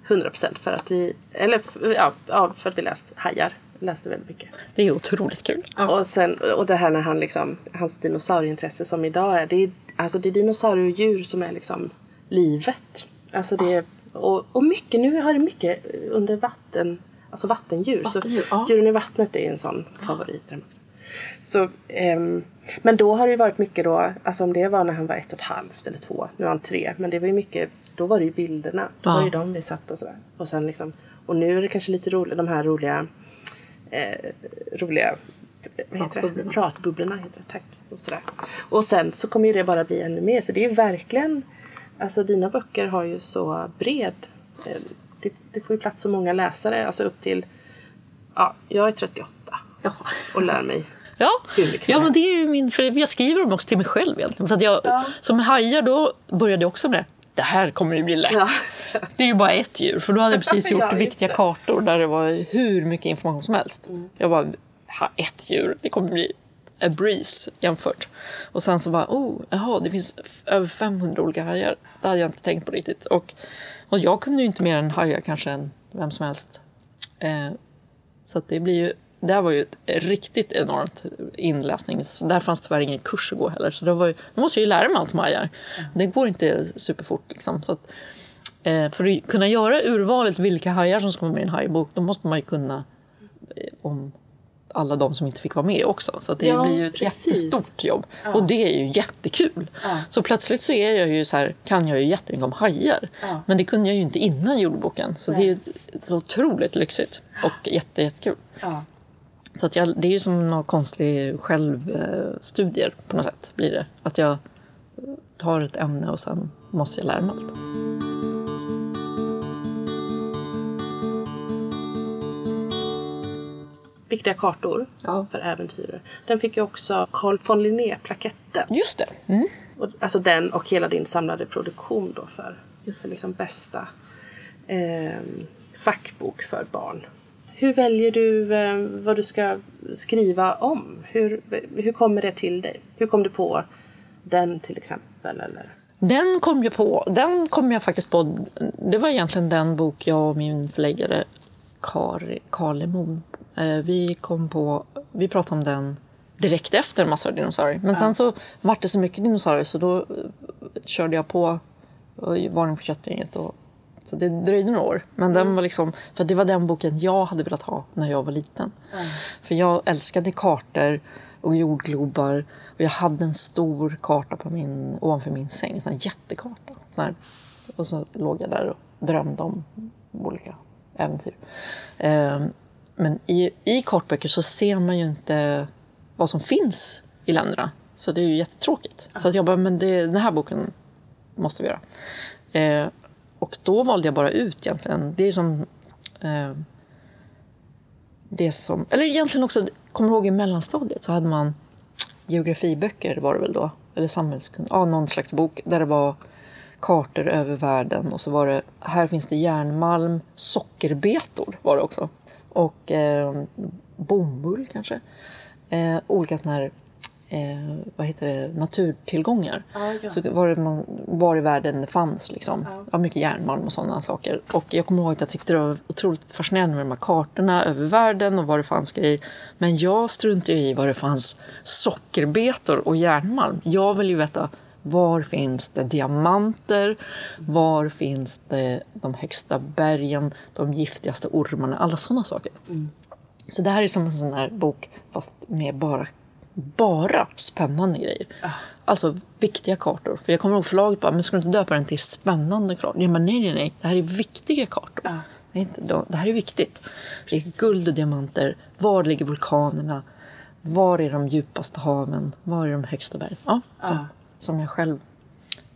[0.09, 1.61] 100% för att vi, eller
[1.95, 3.53] ja, ja, för att vi läst hajar.
[3.81, 4.49] Läste väldigt mycket.
[4.75, 5.67] Det är otroligt kul.
[5.77, 9.71] Och, sen, och det här när han liksom, hans dinosaurieintresse som idag är, det är,
[9.97, 11.91] alltså det är dinosaurier och djur som är liksom
[12.29, 13.07] livet.
[13.33, 16.99] Alltså det är, och, och mycket, nu har det mycket under vatten,
[17.31, 18.03] alltså vattendjur.
[18.03, 18.67] Vattendjur, så ja.
[18.69, 20.43] djuren i vattnet är en sån favorit.
[20.49, 20.81] för dem också.
[21.43, 22.45] Så, ehm,
[22.83, 25.17] men då har det ju varit mycket då, alltså om det var när han var
[25.17, 27.71] ett och ett halvt eller två, nu är han tre, men det var ju mycket,
[27.99, 29.39] då var det ju bilderna, då var det ju Ja.
[29.39, 30.15] de vi satt och sådär.
[30.37, 30.93] Och sen liksom,
[31.27, 33.07] och nu är det kanske lite roligt, de här roliga
[33.91, 34.31] eh,
[34.73, 35.15] roliga
[35.91, 36.51] vad heter det?
[36.51, 37.17] Pratbubblorna.
[37.17, 37.63] Heter det, tack.
[37.91, 38.21] Och, sådär.
[38.59, 40.41] och sen så kommer ju det bara bli ännu mer.
[40.41, 41.43] Så det är verkligen,
[41.99, 44.15] alltså dina böcker har ju så bred,
[44.67, 44.77] eh,
[45.21, 47.47] det, det får ju plats så många läsare, alltså upp till,
[48.35, 49.31] ja, jag är 38
[49.83, 49.93] Ja.
[50.35, 50.85] och lär mig.
[51.21, 51.31] Ja,
[51.87, 54.49] ja men det är ju min, för jag skriver dem också till mig själv egentligen.
[54.49, 55.05] För att jag, Ja.
[55.21, 57.05] Som hajar då började jag också med
[57.39, 58.33] det här kommer ju bli lätt.
[58.33, 58.49] Ja.
[59.17, 60.01] Det är ju bara ett djur.
[60.01, 61.35] För då hade jag precis gjort Ja, viktiga det.
[61.35, 63.87] kartor där det var hur mycket information som helst.
[63.89, 64.09] Mm.
[64.19, 64.47] Jag bara,
[65.01, 66.33] ha, ett djur, det kommer bli
[66.81, 68.09] a breeze jämfört.
[68.53, 70.15] Och sen så bara, oh, jaha, det finns
[70.47, 71.77] över 500 olika hajar.
[72.03, 73.07] Det hade jag inte tänkt på riktigt.
[73.07, 73.35] Och,
[73.89, 76.61] och jag kunde ju inte mer än hajar kanske än vem som helst.
[77.19, 77.51] Eh,
[78.23, 81.03] så det blir ju, det här var ju ett riktigt enormt
[81.35, 82.19] inläsnings...
[82.19, 83.71] Där fanns tyvärr ingen kurs att gå heller.
[83.71, 85.49] Så det var ju, då måste jag ju lära mig allt om hajar.
[85.95, 87.63] Det går inte superfort liksom.
[87.63, 87.81] Så att,
[88.63, 91.89] eh, för att kunna göra urvalet vilka hajar som ska vara med i en hajbok,
[91.95, 92.85] då måste man ju kunna
[93.57, 94.13] eh, om
[94.75, 96.19] alla de som inte fick vara med också.
[96.21, 97.45] Så det Ja, blir ju ett precis.
[97.45, 98.07] jättestort jobb.
[98.35, 99.71] Och det är ju jättekul.
[99.83, 99.99] Ja.
[100.11, 103.09] Så plötsligt så är jag ju så här, kan jag ju jättemycket om hajar.
[103.23, 103.43] Ja.
[103.47, 105.17] Men det kunde jag ju inte innan jordboken.
[105.21, 105.59] Så det är ju
[106.03, 108.37] så otroligt lyxigt och jätte, jättekul.
[108.61, 108.85] Ja.
[109.59, 113.53] Så att jag, det är ju som någon konstig självstudier på något sätt.
[113.55, 113.87] blir det.
[114.03, 114.37] Att jag
[115.37, 117.59] tar ett ämne och sen måste jag lära mig allt.
[124.09, 125.27] Viktiga kartor Ja.
[125.31, 126.01] för äventyrer.
[126.27, 128.67] Den fick ju också Carl von Linné-plaketten.
[128.71, 129.07] Just det.
[129.27, 129.49] Mm.
[129.79, 132.57] Och, alltså den och hela din samlade produktion då för,
[133.03, 133.89] för liksom bästa
[134.67, 135.19] eh,
[135.79, 137.07] fackbok för barn.
[137.61, 139.57] Hur väljer du eh, vad du ska
[139.93, 141.05] skriva om?
[141.05, 141.41] Hur,
[141.77, 142.81] hur kommer det till dig?
[142.97, 143.63] Hur kom du på
[144.23, 145.41] den till exempel?
[145.41, 145.75] Eller?
[145.99, 147.05] Den kom jag på.
[147.07, 148.39] Den kom jag faktiskt på.
[148.79, 151.25] Det var egentligen den bok jag och min förläggare
[151.81, 153.23] Kar, Karlemon,
[153.57, 154.85] eh, vi kom på.
[155.13, 155.97] Vi pratade om den
[156.37, 157.81] direkt efter Massor av dinosaurier.
[157.85, 160.05] Men sen så vart det så mycket dinosaurier så då eh,
[160.85, 161.59] körde jag på
[162.17, 163.37] och Varning för köttgänget.
[163.37, 163.55] Och,
[164.09, 165.07] så det dröjde några år.
[165.15, 168.23] Men den var liksom, för det var den boken jag hade velat ha när jag
[168.23, 168.73] var liten.
[169.43, 171.01] För jag älskade kartor
[171.41, 172.45] och jordglobar.
[172.67, 176.75] Och jag hade en stor karta på min, ovanför min säng, en jättekarta.
[176.95, 177.15] Sån här.
[177.77, 179.65] Och så låg jag där och drömde om
[180.13, 180.55] olika
[180.97, 181.35] äventyr.
[181.99, 182.53] Ehm,
[182.95, 185.69] men i, i kartböcker så ser man ju inte
[186.17, 187.71] vad som finns i länderna.
[187.97, 189.09] Så det är ju jättetråkigt.
[189.17, 190.73] Så att jag bara, men det, den här boken
[191.35, 191.81] måste vi göra.
[192.53, 192.89] Eh,
[193.39, 195.15] och då valde jag bara ut egentligen.
[195.17, 195.67] Det är som...
[196.21, 196.53] Eh,
[198.31, 201.55] det som eller egentligen också, kommer du ihåg i mellanstadiet så hade man
[202.27, 206.15] geografiböcker var det väl då, eller samhällskunskap, ja någon slags bok där det var
[206.81, 212.09] kartor över världen och så var det, här finns det järnmalm, sockerbetor var det också
[212.49, 213.43] och eh,
[213.97, 215.01] bomull kanske.
[215.71, 216.71] Eh, olika sådana här
[217.29, 219.63] eh, vad heter det, naturtillgångar.
[219.75, 220.11] Ja, ja.
[220.11, 222.67] Så var, det man, var i världen det fanns liksom.
[222.93, 222.99] Ja.
[222.99, 224.41] mycket järnmalm och sådana saker.
[224.53, 227.65] Och jag kommer ihåg att jag tyckte det var otroligt fascinerande med de här kartorna
[227.65, 229.21] över världen och var det fanns grejer.
[229.59, 233.61] Men jag struntade i var det fanns sockerbetor och järnmalm.
[233.65, 234.51] Jag vill ju veta
[234.83, 236.97] var finns det diamanter?
[237.39, 240.35] Var finns det de högsta bergen?
[240.55, 241.77] De giftigaste ormarna?
[241.77, 242.53] Alla sådana saker.
[243.49, 246.07] Så det här är som en sån här bok fast med bara,
[246.59, 248.27] bara spännande grejer.
[248.85, 250.21] Alltså viktiga kartor.
[250.25, 253.03] För jag kommer ihåg förlaget bara, men ska du inte döpa den till spännande kartor?
[253.03, 253.75] Ja, men nej, nej, nej.
[253.81, 255.01] Det här är viktiga kartor.
[255.05, 255.19] Ja.
[255.53, 256.79] Det, är inte, det här är viktigt.
[257.31, 258.57] Det är guld och diamanter.
[258.79, 260.03] Var ligger vulkanerna?
[260.63, 262.35] Var är de djupaste haven?
[262.43, 263.37] Var är de högsta bergen?
[263.45, 264.07] Ja, så, Ja.
[264.39, 264.99] Som jag själv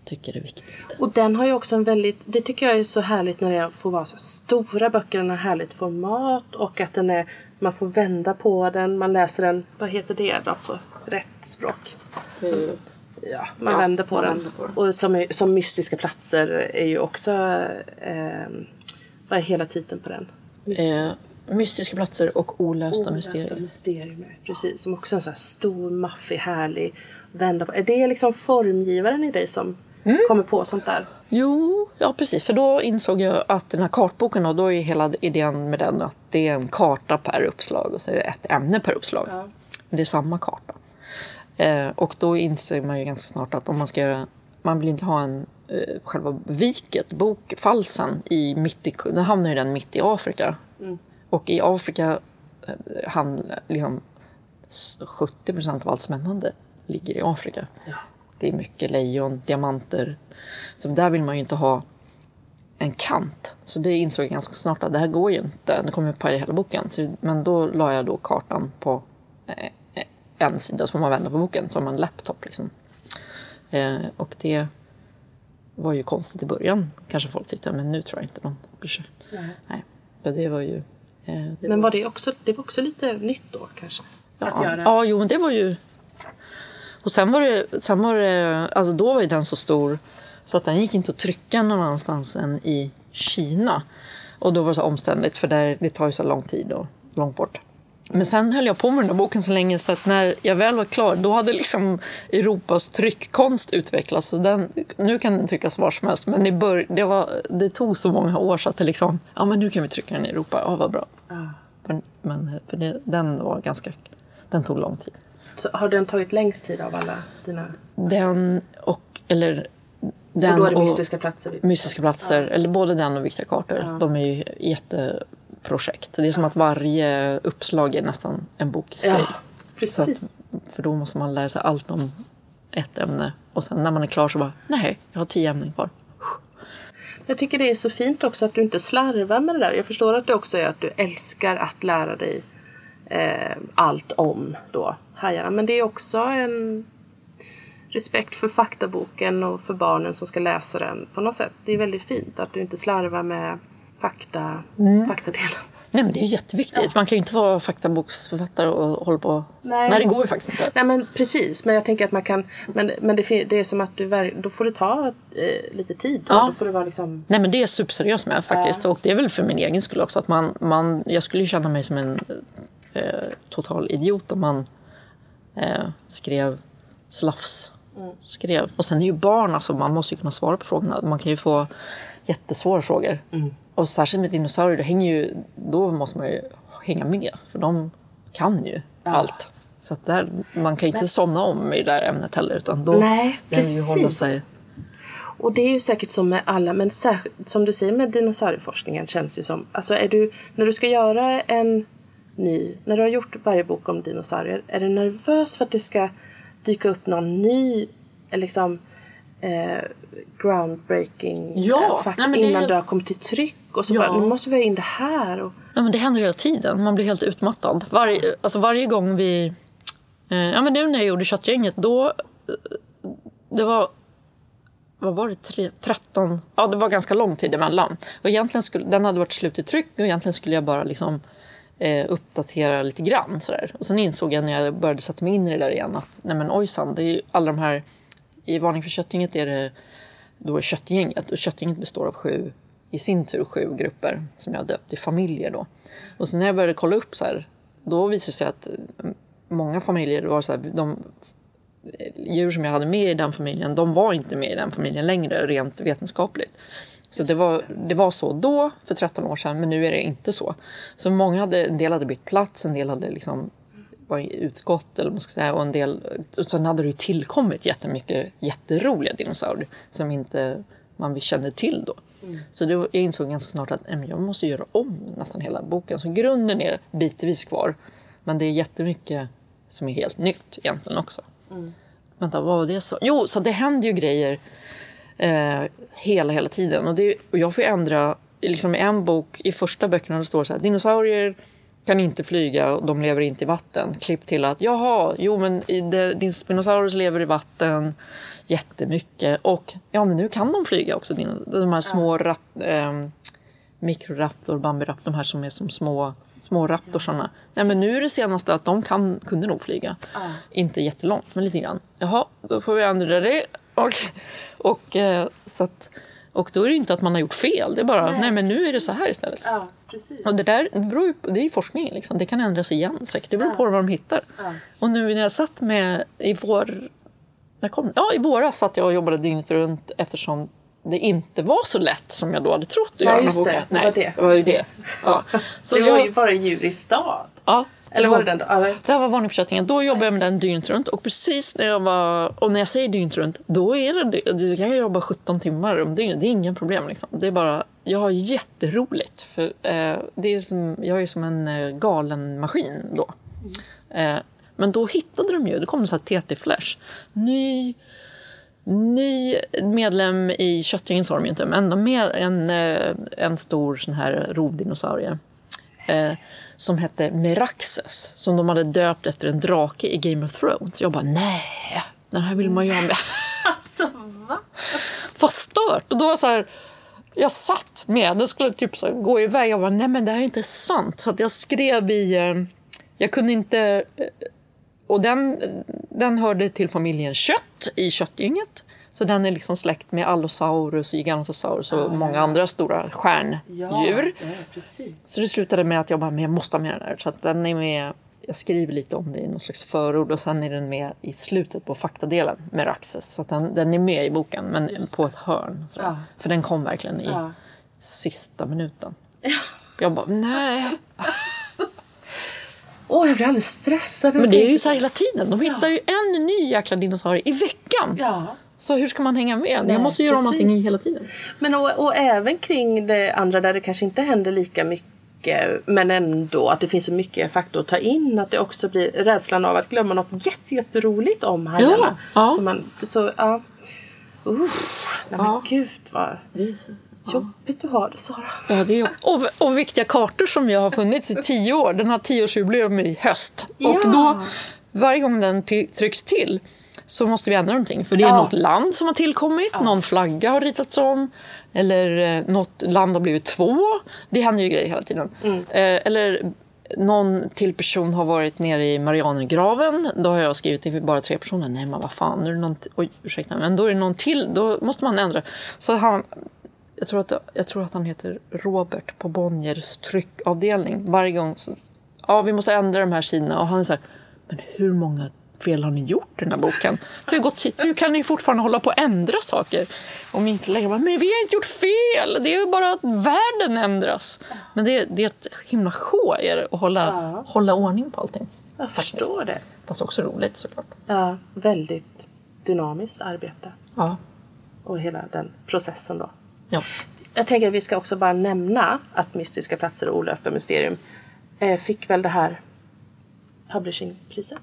[0.05, 0.75] tycker är viktigt.
[0.99, 3.71] Och den har ju också en väldigt, det tycker jag är så härligt när det
[3.71, 7.27] får vara så här stora böcker, den har härligt format och att den är,
[7.63, 11.97] man får vända på den, man läser den, vad heter det då på rätt språk?
[13.31, 14.35] Ja, man Ja, vänder på man den.
[14.35, 14.77] vänder på den.
[14.77, 17.31] Och som, som Mystiska platser är ju också,
[18.01, 18.47] eh,
[19.29, 20.27] vad är hela titeln på den?
[20.79, 21.11] Eh,
[21.47, 23.61] mystiska platser och olösta Olösta mysterier.
[23.61, 24.39] mysterier.
[24.47, 26.95] Precis, som också är en så här stor, maffig, härlig
[27.33, 27.75] vända på.
[27.75, 30.19] Är det liksom formgivaren i dig som Mm.
[30.29, 31.07] kommer på sånt där?
[31.35, 32.45] Jo, ja precis.
[32.45, 36.03] För då insåg jag att den här kartboken, och då är hela idén med den
[36.03, 39.27] att det är en karta per uppslag och så är det ett ämne per uppslag.
[39.31, 39.45] Ja.
[39.91, 40.75] Det är samma karta.
[41.57, 44.27] Eh, och då inser man ju ganska snart att om man ska göra,
[44.63, 49.55] man vill inte ha en eh, själva viket, bokfalsen, i mitt i, då hamnar ju
[49.57, 50.57] den mitt i Afrika.
[51.31, 52.19] Och i Afrika
[52.67, 52.75] eh,
[53.11, 54.01] handlar liksom
[54.69, 56.53] s- 70 procent av allt spännande
[56.87, 57.67] ligger i Afrika.
[58.39, 60.19] Det är mycket lejon, diamanter.
[60.79, 61.83] Så där vill man ju inte ha
[62.79, 63.55] en kant.
[63.65, 65.83] Så det insåg jag ganska snart att det här går ju inte.
[65.83, 66.91] Det kommer ju paja hela boken.
[66.91, 69.03] Så, men då la jag då kartan på
[69.47, 70.03] eh,
[70.39, 72.45] en sida så får man vända på boken som en laptop.
[72.45, 72.71] Liksom.
[73.71, 74.67] Eh, och det
[75.75, 76.91] var ju konstigt i början.
[77.09, 79.05] Kanske folk tyckte, men nu tror jag inte någon bryr sig.
[79.69, 79.85] Nej.
[80.23, 80.77] Så det var ju...
[81.25, 84.03] Eh, det Men var det också, det var också lite nytt då kanske?
[84.39, 84.83] Att Ja, göra?
[84.83, 85.77] ja jo, men det var ju...
[87.05, 89.99] Och sen var det, sen var det, alltså då var ju den så stor
[90.45, 93.83] så att den gick inte att trycka någon annanstans än i Kina.
[94.39, 96.87] Och då var det så omständigt för där, det tar ju så lång tid och
[97.15, 97.61] långt bort.
[98.11, 100.55] Men sen höll jag på med den där boken så länge så att när jag
[100.55, 101.99] väl var klar då hade liksom
[102.33, 104.29] Europas tryckkonst utvecklats.
[104.29, 107.69] Så den, nu kan den tryckas var som helst men det, bör, det, var, det
[107.69, 110.27] tog så många år så att det liksom, ja men nu kan vi trycka den
[110.27, 111.07] i Europa, ja vad bra.
[111.85, 113.93] Men, men för det, den var ganska,
[114.51, 115.15] den tog lång tid.
[115.57, 117.67] Så har den tagit längst tid av alla dina...
[117.95, 119.67] Den och, eller
[120.33, 121.59] den och då är det mystiska platser?
[121.63, 123.99] mystiska platser, eller både den och Viktiga kartor.
[124.01, 126.13] De är ju jätteprojekt.
[126.13, 129.11] Det är som att varje uppslag är nästan en bok i sig.
[129.11, 129.35] Ja,
[129.77, 130.23] precis.
[130.23, 132.13] att, för då måste man lära sig allt om
[132.71, 133.33] ett ämne.
[133.53, 135.91] Och sen när man är klar så bara, nej, jag har tio ämnen kvar.
[137.27, 139.73] Jag tycker det är så fint också att du inte slarvar med det där.
[139.73, 142.43] Jag förstår att det också är att du älskar att lära dig
[143.07, 145.51] eh, allt om då hajarna.
[145.51, 146.87] Men det är också en
[147.93, 151.53] respekt för faktaboken och för barnen som ska läsa den på något sätt.
[151.65, 153.59] Det är väldigt fint att du inte slarvar med
[154.01, 155.07] fakta, Mm.
[155.07, 155.61] faktadelen.
[155.95, 156.95] Nej men det är ju jätteviktigt.
[156.95, 159.45] Man kan ju inte vara faktaboksförfattare och hålla på.
[159.63, 159.91] Nej.
[159.91, 160.71] Nej, det går ju faktiskt inte.
[160.75, 163.81] Nej men precis, men jag tänker att man kan Men, men det, det är som
[163.81, 166.25] att du Då får det ta eh, lite tid.
[166.29, 166.47] Ja.
[166.47, 168.85] då får det vara liksom Nej men det är jag superseriös med faktiskt.
[168.85, 170.19] Och det är väl för min egen skull också.
[170.19, 172.21] Att man, man, jag skulle ju känna mig som en
[172.93, 173.03] eh,
[173.49, 174.67] total idiot om man
[175.57, 176.59] eh, skrev
[177.09, 177.73] slafs.
[178.23, 178.71] Skrev.
[178.77, 181.01] Och sen är ju barn, alltså, man måste ju kunna svara på frågorna.
[181.03, 181.67] Man kan ju få
[182.27, 183.19] jättesvåra frågor.
[183.75, 186.43] Och särskilt med dinosaurier, då, hänger ju, då måste man ju
[186.83, 187.31] hänga med.
[187.53, 187.91] För de
[188.33, 189.49] kan ju allt.
[189.83, 192.57] Så att där, man kan ju inte somna om i det där ämnet heller.
[192.57, 194.19] Utan då Nej, ju hålla precis.
[194.19, 194.43] sig
[195.43, 199.07] Och det är ju säkert så med alla, men särskilt som du säger med dinosaurieforskningen
[199.07, 201.87] känns det som, alltså är du, när du ska göra en
[202.37, 205.81] ny, när du har gjort varje bok om dinosaurier, är du nervös för att det
[205.81, 206.09] ska
[206.65, 207.87] dyka upp någon ny,
[208.31, 208.79] liksom,
[209.41, 209.85] eh,
[210.39, 214.01] groundbreaking Ja, eh, det är- innan du har kommit till tryck och så Ja.
[214.01, 216.83] bara, nu måste vi ha in det här och Ja, men det händer hela tiden.
[216.83, 217.85] Man blir helt utmattad.
[217.91, 219.53] Varje, alltså varje gång vi...
[220.29, 222.07] Eh, ja, men nu när jag gjorde Köttgänget, då...
[222.07, 222.13] Eh,
[223.49, 223.89] det var...
[224.99, 225.43] Vad var det?
[225.43, 226.41] Tre, 13...
[226.57, 227.97] Ja, det var ganska lång tid emellan.
[228.23, 231.21] Och egentligen skulle, den hade varit slut i tryck och egentligen skulle jag bara liksom
[231.83, 233.41] eh, uppdatera lite grann.
[233.41, 233.75] Sådär.
[233.79, 236.09] Och sen insåg jag när jag började sätta mig in i det där igen att
[236.23, 237.83] nej men ojsan, det är ju alla de här...
[238.45, 239.71] I Varning för Köttgänget är det
[240.39, 242.53] då är Köttgänget och Köttgänget består av sju,
[242.91, 245.67] i sin tur sju grupper som jag har döpt i familjer då.
[246.19, 247.49] Och sen när jag började kolla upp så här,
[247.85, 248.67] då visade det sig att
[249.03, 249.15] mm,
[249.49, 251.05] många familjer var så här, de
[251.99, 254.71] eh, djur som jag hade med i den familjen, de var inte med i den
[254.71, 256.53] familjen längre rent vetenskapligt.
[257.13, 260.01] Så det var, det var så då, för 13 år sedan, men nu är det
[260.03, 260.55] inte så.
[260.97, 263.51] Så många hade, en del hade bytt plats, en del hade liksom
[264.07, 266.01] var utgått, eller man ska säga, och en del...
[266.37, 270.65] Och sen hade det ju tillkommit jättemycket jätteroliga dinosaurier som inte
[270.97, 271.95] man kände till då.
[272.23, 272.39] Mm.
[272.53, 275.99] Så det, jag insåg ganska snart att äh, jag måste göra om nästan hela boken.
[275.99, 277.75] Så grunden är bitvis kvar,
[278.25, 279.29] men det är jättemycket
[279.69, 281.23] som är helt nytt egentligen också.
[281.51, 281.73] Mm.
[282.19, 282.99] Vänta, vad var det så?
[283.01, 284.39] Jo, så det händer ju grejer
[285.19, 285.63] eh,
[285.95, 286.87] hela, hela tiden.
[286.87, 290.45] Och, det, och jag får ändra, liksom i en bok, i första böckerna det står
[290.45, 291.35] så här, dinosaurier
[291.85, 293.97] kan inte flyga och de lever inte i vatten.
[294.01, 297.95] Klipp till att jaha, jo men det, din Spinosaurus lever i vatten
[298.47, 301.15] jättemycket och ja men nu kan de flyga också.
[301.47, 302.25] De här små ja.
[302.25, 303.07] rap, eh,
[303.79, 307.31] mikroraptor, bambiraptor, de här som är som små små raptorsarna.
[307.55, 309.97] Nej men nu är det senaste att de kan, kunde nog flyga.
[310.15, 310.21] Ja.
[310.51, 311.81] Inte jättelångt, men lite grann.
[311.99, 313.47] Jaha, då får vi ändra det.
[313.75, 313.93] Och,
[314.59, 315.91] och, eh, så att,
[316.33, 318.31] och då är det inte att man har gjort fel, det är bara, nej, nej
[318.31, 319.41] men nu är det så här istället.
[319.45, 320.27] Ja, precis.
[320.27, 322.19] Och det där det beror ju, det är forskning, liksom.
[322.19, 323.31] det kan ändras igen säkert.
[323.31, 323.57] Det beror ja.
[323.57, 324.21] på vad de hittar.
[324.39, 324.55] Ja.
[324.79, 326.89] Och nu när jag satt med i vår...
[327.61, 330.49] När kom, ja, i våras satt jag och jobbade dygnet runt eftersom
[330.83, 333.15] det inte var så lätt som jag då hade trott att göra.
[333.15, 333.65] Nej, just det.
[333.69, 334.13] Nej, det var det.
[334.17, 334.65] Det var ju det.
[335.05, 335.25] Ja.
[335.63, 337.27] Så det var ju bara djur i stad.
[337.45, 337.65] Ja,
[337.95, 338.45] eller var det den då?
[338.45, 338.77] Eller?
[338.87, 339.67] Det här var varningsförsättningen.
[339.67, 340.89] Då jobbade jag med den dygnet runt.
[340.89, 342.45] Och precis när jag var...
[342.45, 344.33] Och när jag säger dygnet runt, då är det...
[344.33, 346.21] Du kan jobba 17 timmar om dygnet.
[346.21, 346.89] Det är inga problem.
[346.89, 347.09] Liksom.
[347.13, 347.65] Det är bara...
[347.85, 349.23] Jag har jätteroligt.
[349.23, 353.11] För, eh, det är som, jag är som en eh, galen maskin då.
[353.91, 354.17] Mm.
[354.17, 354.23] Eh,
[354.57, 355.59] men då hittade de ju...
[355.59, 356.77] Det kom en TT-flash.
[357.13, 357.75] Ny...
[358.65, 363.95] Ny medlem i köttgänget sa de ju inte, men med en, eh, en stor sån
[363.95, 365.19] här rovdinosaurie.
[365.87, 366.13] Eh,
[366.57, 370.81] som hette Meraxes, som de hade döpt efter en drake i Game of Thrones.
[370.81, 371.43] Jag bara, nej,
[372.11, 372.97] den här vill man ju ha med.
[373.45, 373.91] alltså,
[374.29, 374.39] va?
[375.19, 375.93] Vad stört!
[375.93, 376.47] Och då var så här,
[377.15, 379.51] jag satt med, den skulle typ så gå iväg.
[379.51, 381.01] Jag bara, nej men det här är inte sant.
[381.01, 382.35] Så jag skrev i, eh,
[382.99, 384.07] jag kunde inte, eh,
[384.87, 385.41] och den,
[385.89, 388.65] den hörde till familjen kött i köttgänget.
[388.93, 394.15] Så den är liksom släkt med Allosaurus, Gigantosaurus och ah, många andra stora stjärndjur.
[394.21, 394.63] Ja, ja,
[395.05, 396.97] så det slutade med att jag bara, men jag måste ha med den där.
[396.99, 400.21] Så att den är med, jag skriver lite om det i någon slags förord och
[400.21, 403.15] sen är den med i slutet på faktadelen med Raxes.
[403.15, 405.65] Så den, den är med i boken, men Just på ett hörn.
[405.77, 405.97] Ja.
[406.19, 407.31] För den kom verkligen i
[407.79, 408.95] sista minuten.
[409.81, 410.79] Jag bara, nej.
[412.89, 414.15] Åh, oh, jag blir alldeles stressad.
[414.15, 415.31] Men det är ju så hela tiden.
[415.31, 417.97] De hittar ju en ny jäkla dinosaurie i veckan.
[417.99, 418.37] Ja.
[418.63, 419.61] Så hur ska man hänga med?
[419.65, 420.25] Nej, jag måste göra precis.
[420.25, 421.03] någonting hela tiden.
[421.39, 424.93] Men och, och, även kring det andra där det kanske inte händer lika mycket
[425.67, 428.19] men ändå att det finns så mycket fakta att ta in.
[428.19, 431.97] Att det också blir rädslan av att glömma något jätte, jätteroligt om hajarna.
[432.15, 432.35] Ja, ja.
[432.37, 433.43] Så man, så, ja.
[434.27, 434.49] Uh, nej
[435.09, 435.17] ja.
[435.33, 436.17] men gud vad
[437.13, 438.25] jobbigt du har det Sara.
[438.49, 441.73] Ja, det är och, och viktiga kartor som jag har funnits i tio år.
[441.73, 443.47] Den har tioårsjubileum i höst.
[443.59, 443.69] Ja.
[443.69, 444.23] Och då,
[444.73, 446.41] varje gång den trycks till
[446.87, 447.85] så måste vi ändra någonting.
[447.85, 448.17] För det är ja.
[448.17, 449.61] något land som har tillkommit, ja.
[449.63, 451.11] någon flagga har ritats om.
[451.53, 453.59] Eller eh, något land har blivit två.
[454.11, 455.11] Det händer ju grejer hela tiden.
[455.23, 455.39] Mm.
[455.39, 456.33] Eh, eller
[456.77, 459.91] någon till person har varit nere i Marianergraven.
[459.97, 461.49] Då har jag skrivit till bara tre personer.
[461.49, 463.37] Nej men vad fan, är det någon Oj, ursäkta.
[463.37, 464.31] Men då är det någon till.
[464.35, 465.23] Då måste man ändra.
[465.59, 466.03] Så han,
[466.83, 470.91] jag tror att, jag tror att han heter Robert på Bonniers tryckavdelning.
[470.91, 471.57] Varje gång så,
[472.09, 473.41] ja vi måste ändra de här sidorna.
[473.41, 473.83] Och han är så här,
[474.29, 476.79] men hur många fel har ni gjort i den här boken?
[477.07, 479.67] Hur, gått, hur kan ni fortfarande hålla på att ändra saker?
[480.13, 482.23] Om inte längre bara, men vi har inte gjort fel!
[482.23, 484.21] Det är bara att världen ändras.
[484.55, 487.25] Men det, det är ett himla sjå att hålla, ja.
[487.27, 488.29] hålla ordning på allting.
[488.57, 489.39] Jag förstår det.
[489.67, 490.67] Fast också roligt såklart.
[490.87, 492.09] Ja, väldigt
[492.45, 493.53] dynamiskt arbete.
[493.75, 493.97] Ja.
[494.65, 496.11] Och hela den processen då.
[496.53, 496.63] Ja.
[497.15, 500.77] Jag tänker att vi ska också bara nämna att Mystiska platser och olösta mysterium
[501.39, 502.41] eh, fick väl det här
[503.49, 504.41] publishingpriset.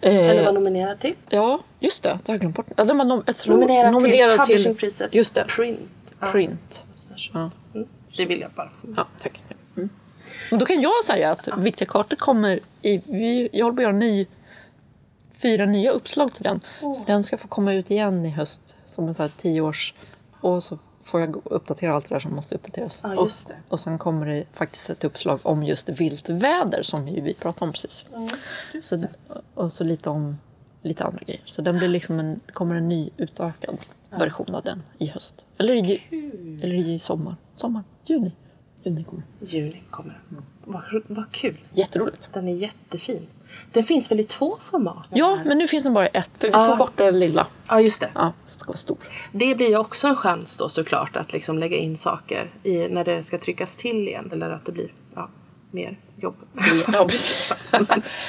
[0.00, 1.14] Eh, Eller var nominerad till.
[1.28, 2.08] Ja, just det.
[2.08, 2.66] Det har jag glömt bort.
[2.76, 5.14] Ja, de var nom jag tror, nominerad, nominerad till publishingpriset.
[5.14, 5.44] Just det.
[5.48, 5.80] Print.
[6.32, 6.86] Print.
[7.32, 7.50] Ja.
[7.74, 7.88] Mm.
[8.16, 9.42] Det vill jag bara få Ja, tack.
[9.76, 9.88] Mm.
[10.50, 13.00] Då kan jag säga att Viktiga kartor kommer i...
[13.04, 14.26] Vi, jag håller på att göra ny,
[15.42, 16.60] fyra nya uppslag till den.
[16.82, 17.06] Oh.
[17.06, 19.94] Den ska få komma ut igen i höst som en så här tioårs...
[20.40, 20.78] Och så
[21.08, 23.00] får jag uppdatera allt det där som måste uppdateras.
[23.02, 23.30] Ja, och,
[23.68, 28.04] och sen kommer det faktiskt ett uppslag om just viltväder som vi pratade om precis.
[28.12, 28.28] Ja,
[28.82, 29.06] så,
[29.54, 30.36] och så lite om
[30.82, 31.42] lite andra grejer.
[31.44, 33.78] Så den blir liksom en, kommer en ny utökad
[34.10, 34.18] ja.
[34.18, 35.46] version av den i höst.
[35.58, 36.02] Eller i,
[36.62, 37.36] eller i sommar.
[37.54, 38.32] Sommar, juni.
[38.82, 39.24] Juni kommer.
[39.40, 40.42] Juni kommer den.
[40.64, 41.58] Vad, vad kul.
[41.72, 42.28] Jätteroligt.
[42.32, 43.26] Den är jättefin.
[43.72, 45.06] Den finns väl i två format?
[45.10, 46.30] Ja, men nu finns den bara i ett.
[46.38, 47.46] För vi tog bort den lilla.
[47.68, 48.08] Ja, just det.
[48.14, 48.98] Ja, så ska vara stor.
[49.32, 53.04] Det blir ju också en chans då såklart att liksom lägga in saker i, när
[53.04, 54.30] det ska tryckas till igen.
[54.32, 55.28] Eller att det blir ja,
[55.70, 56.36] mer jobb.
[56.92, 57.54] Ja, precis.
[57.70, 57.86] men,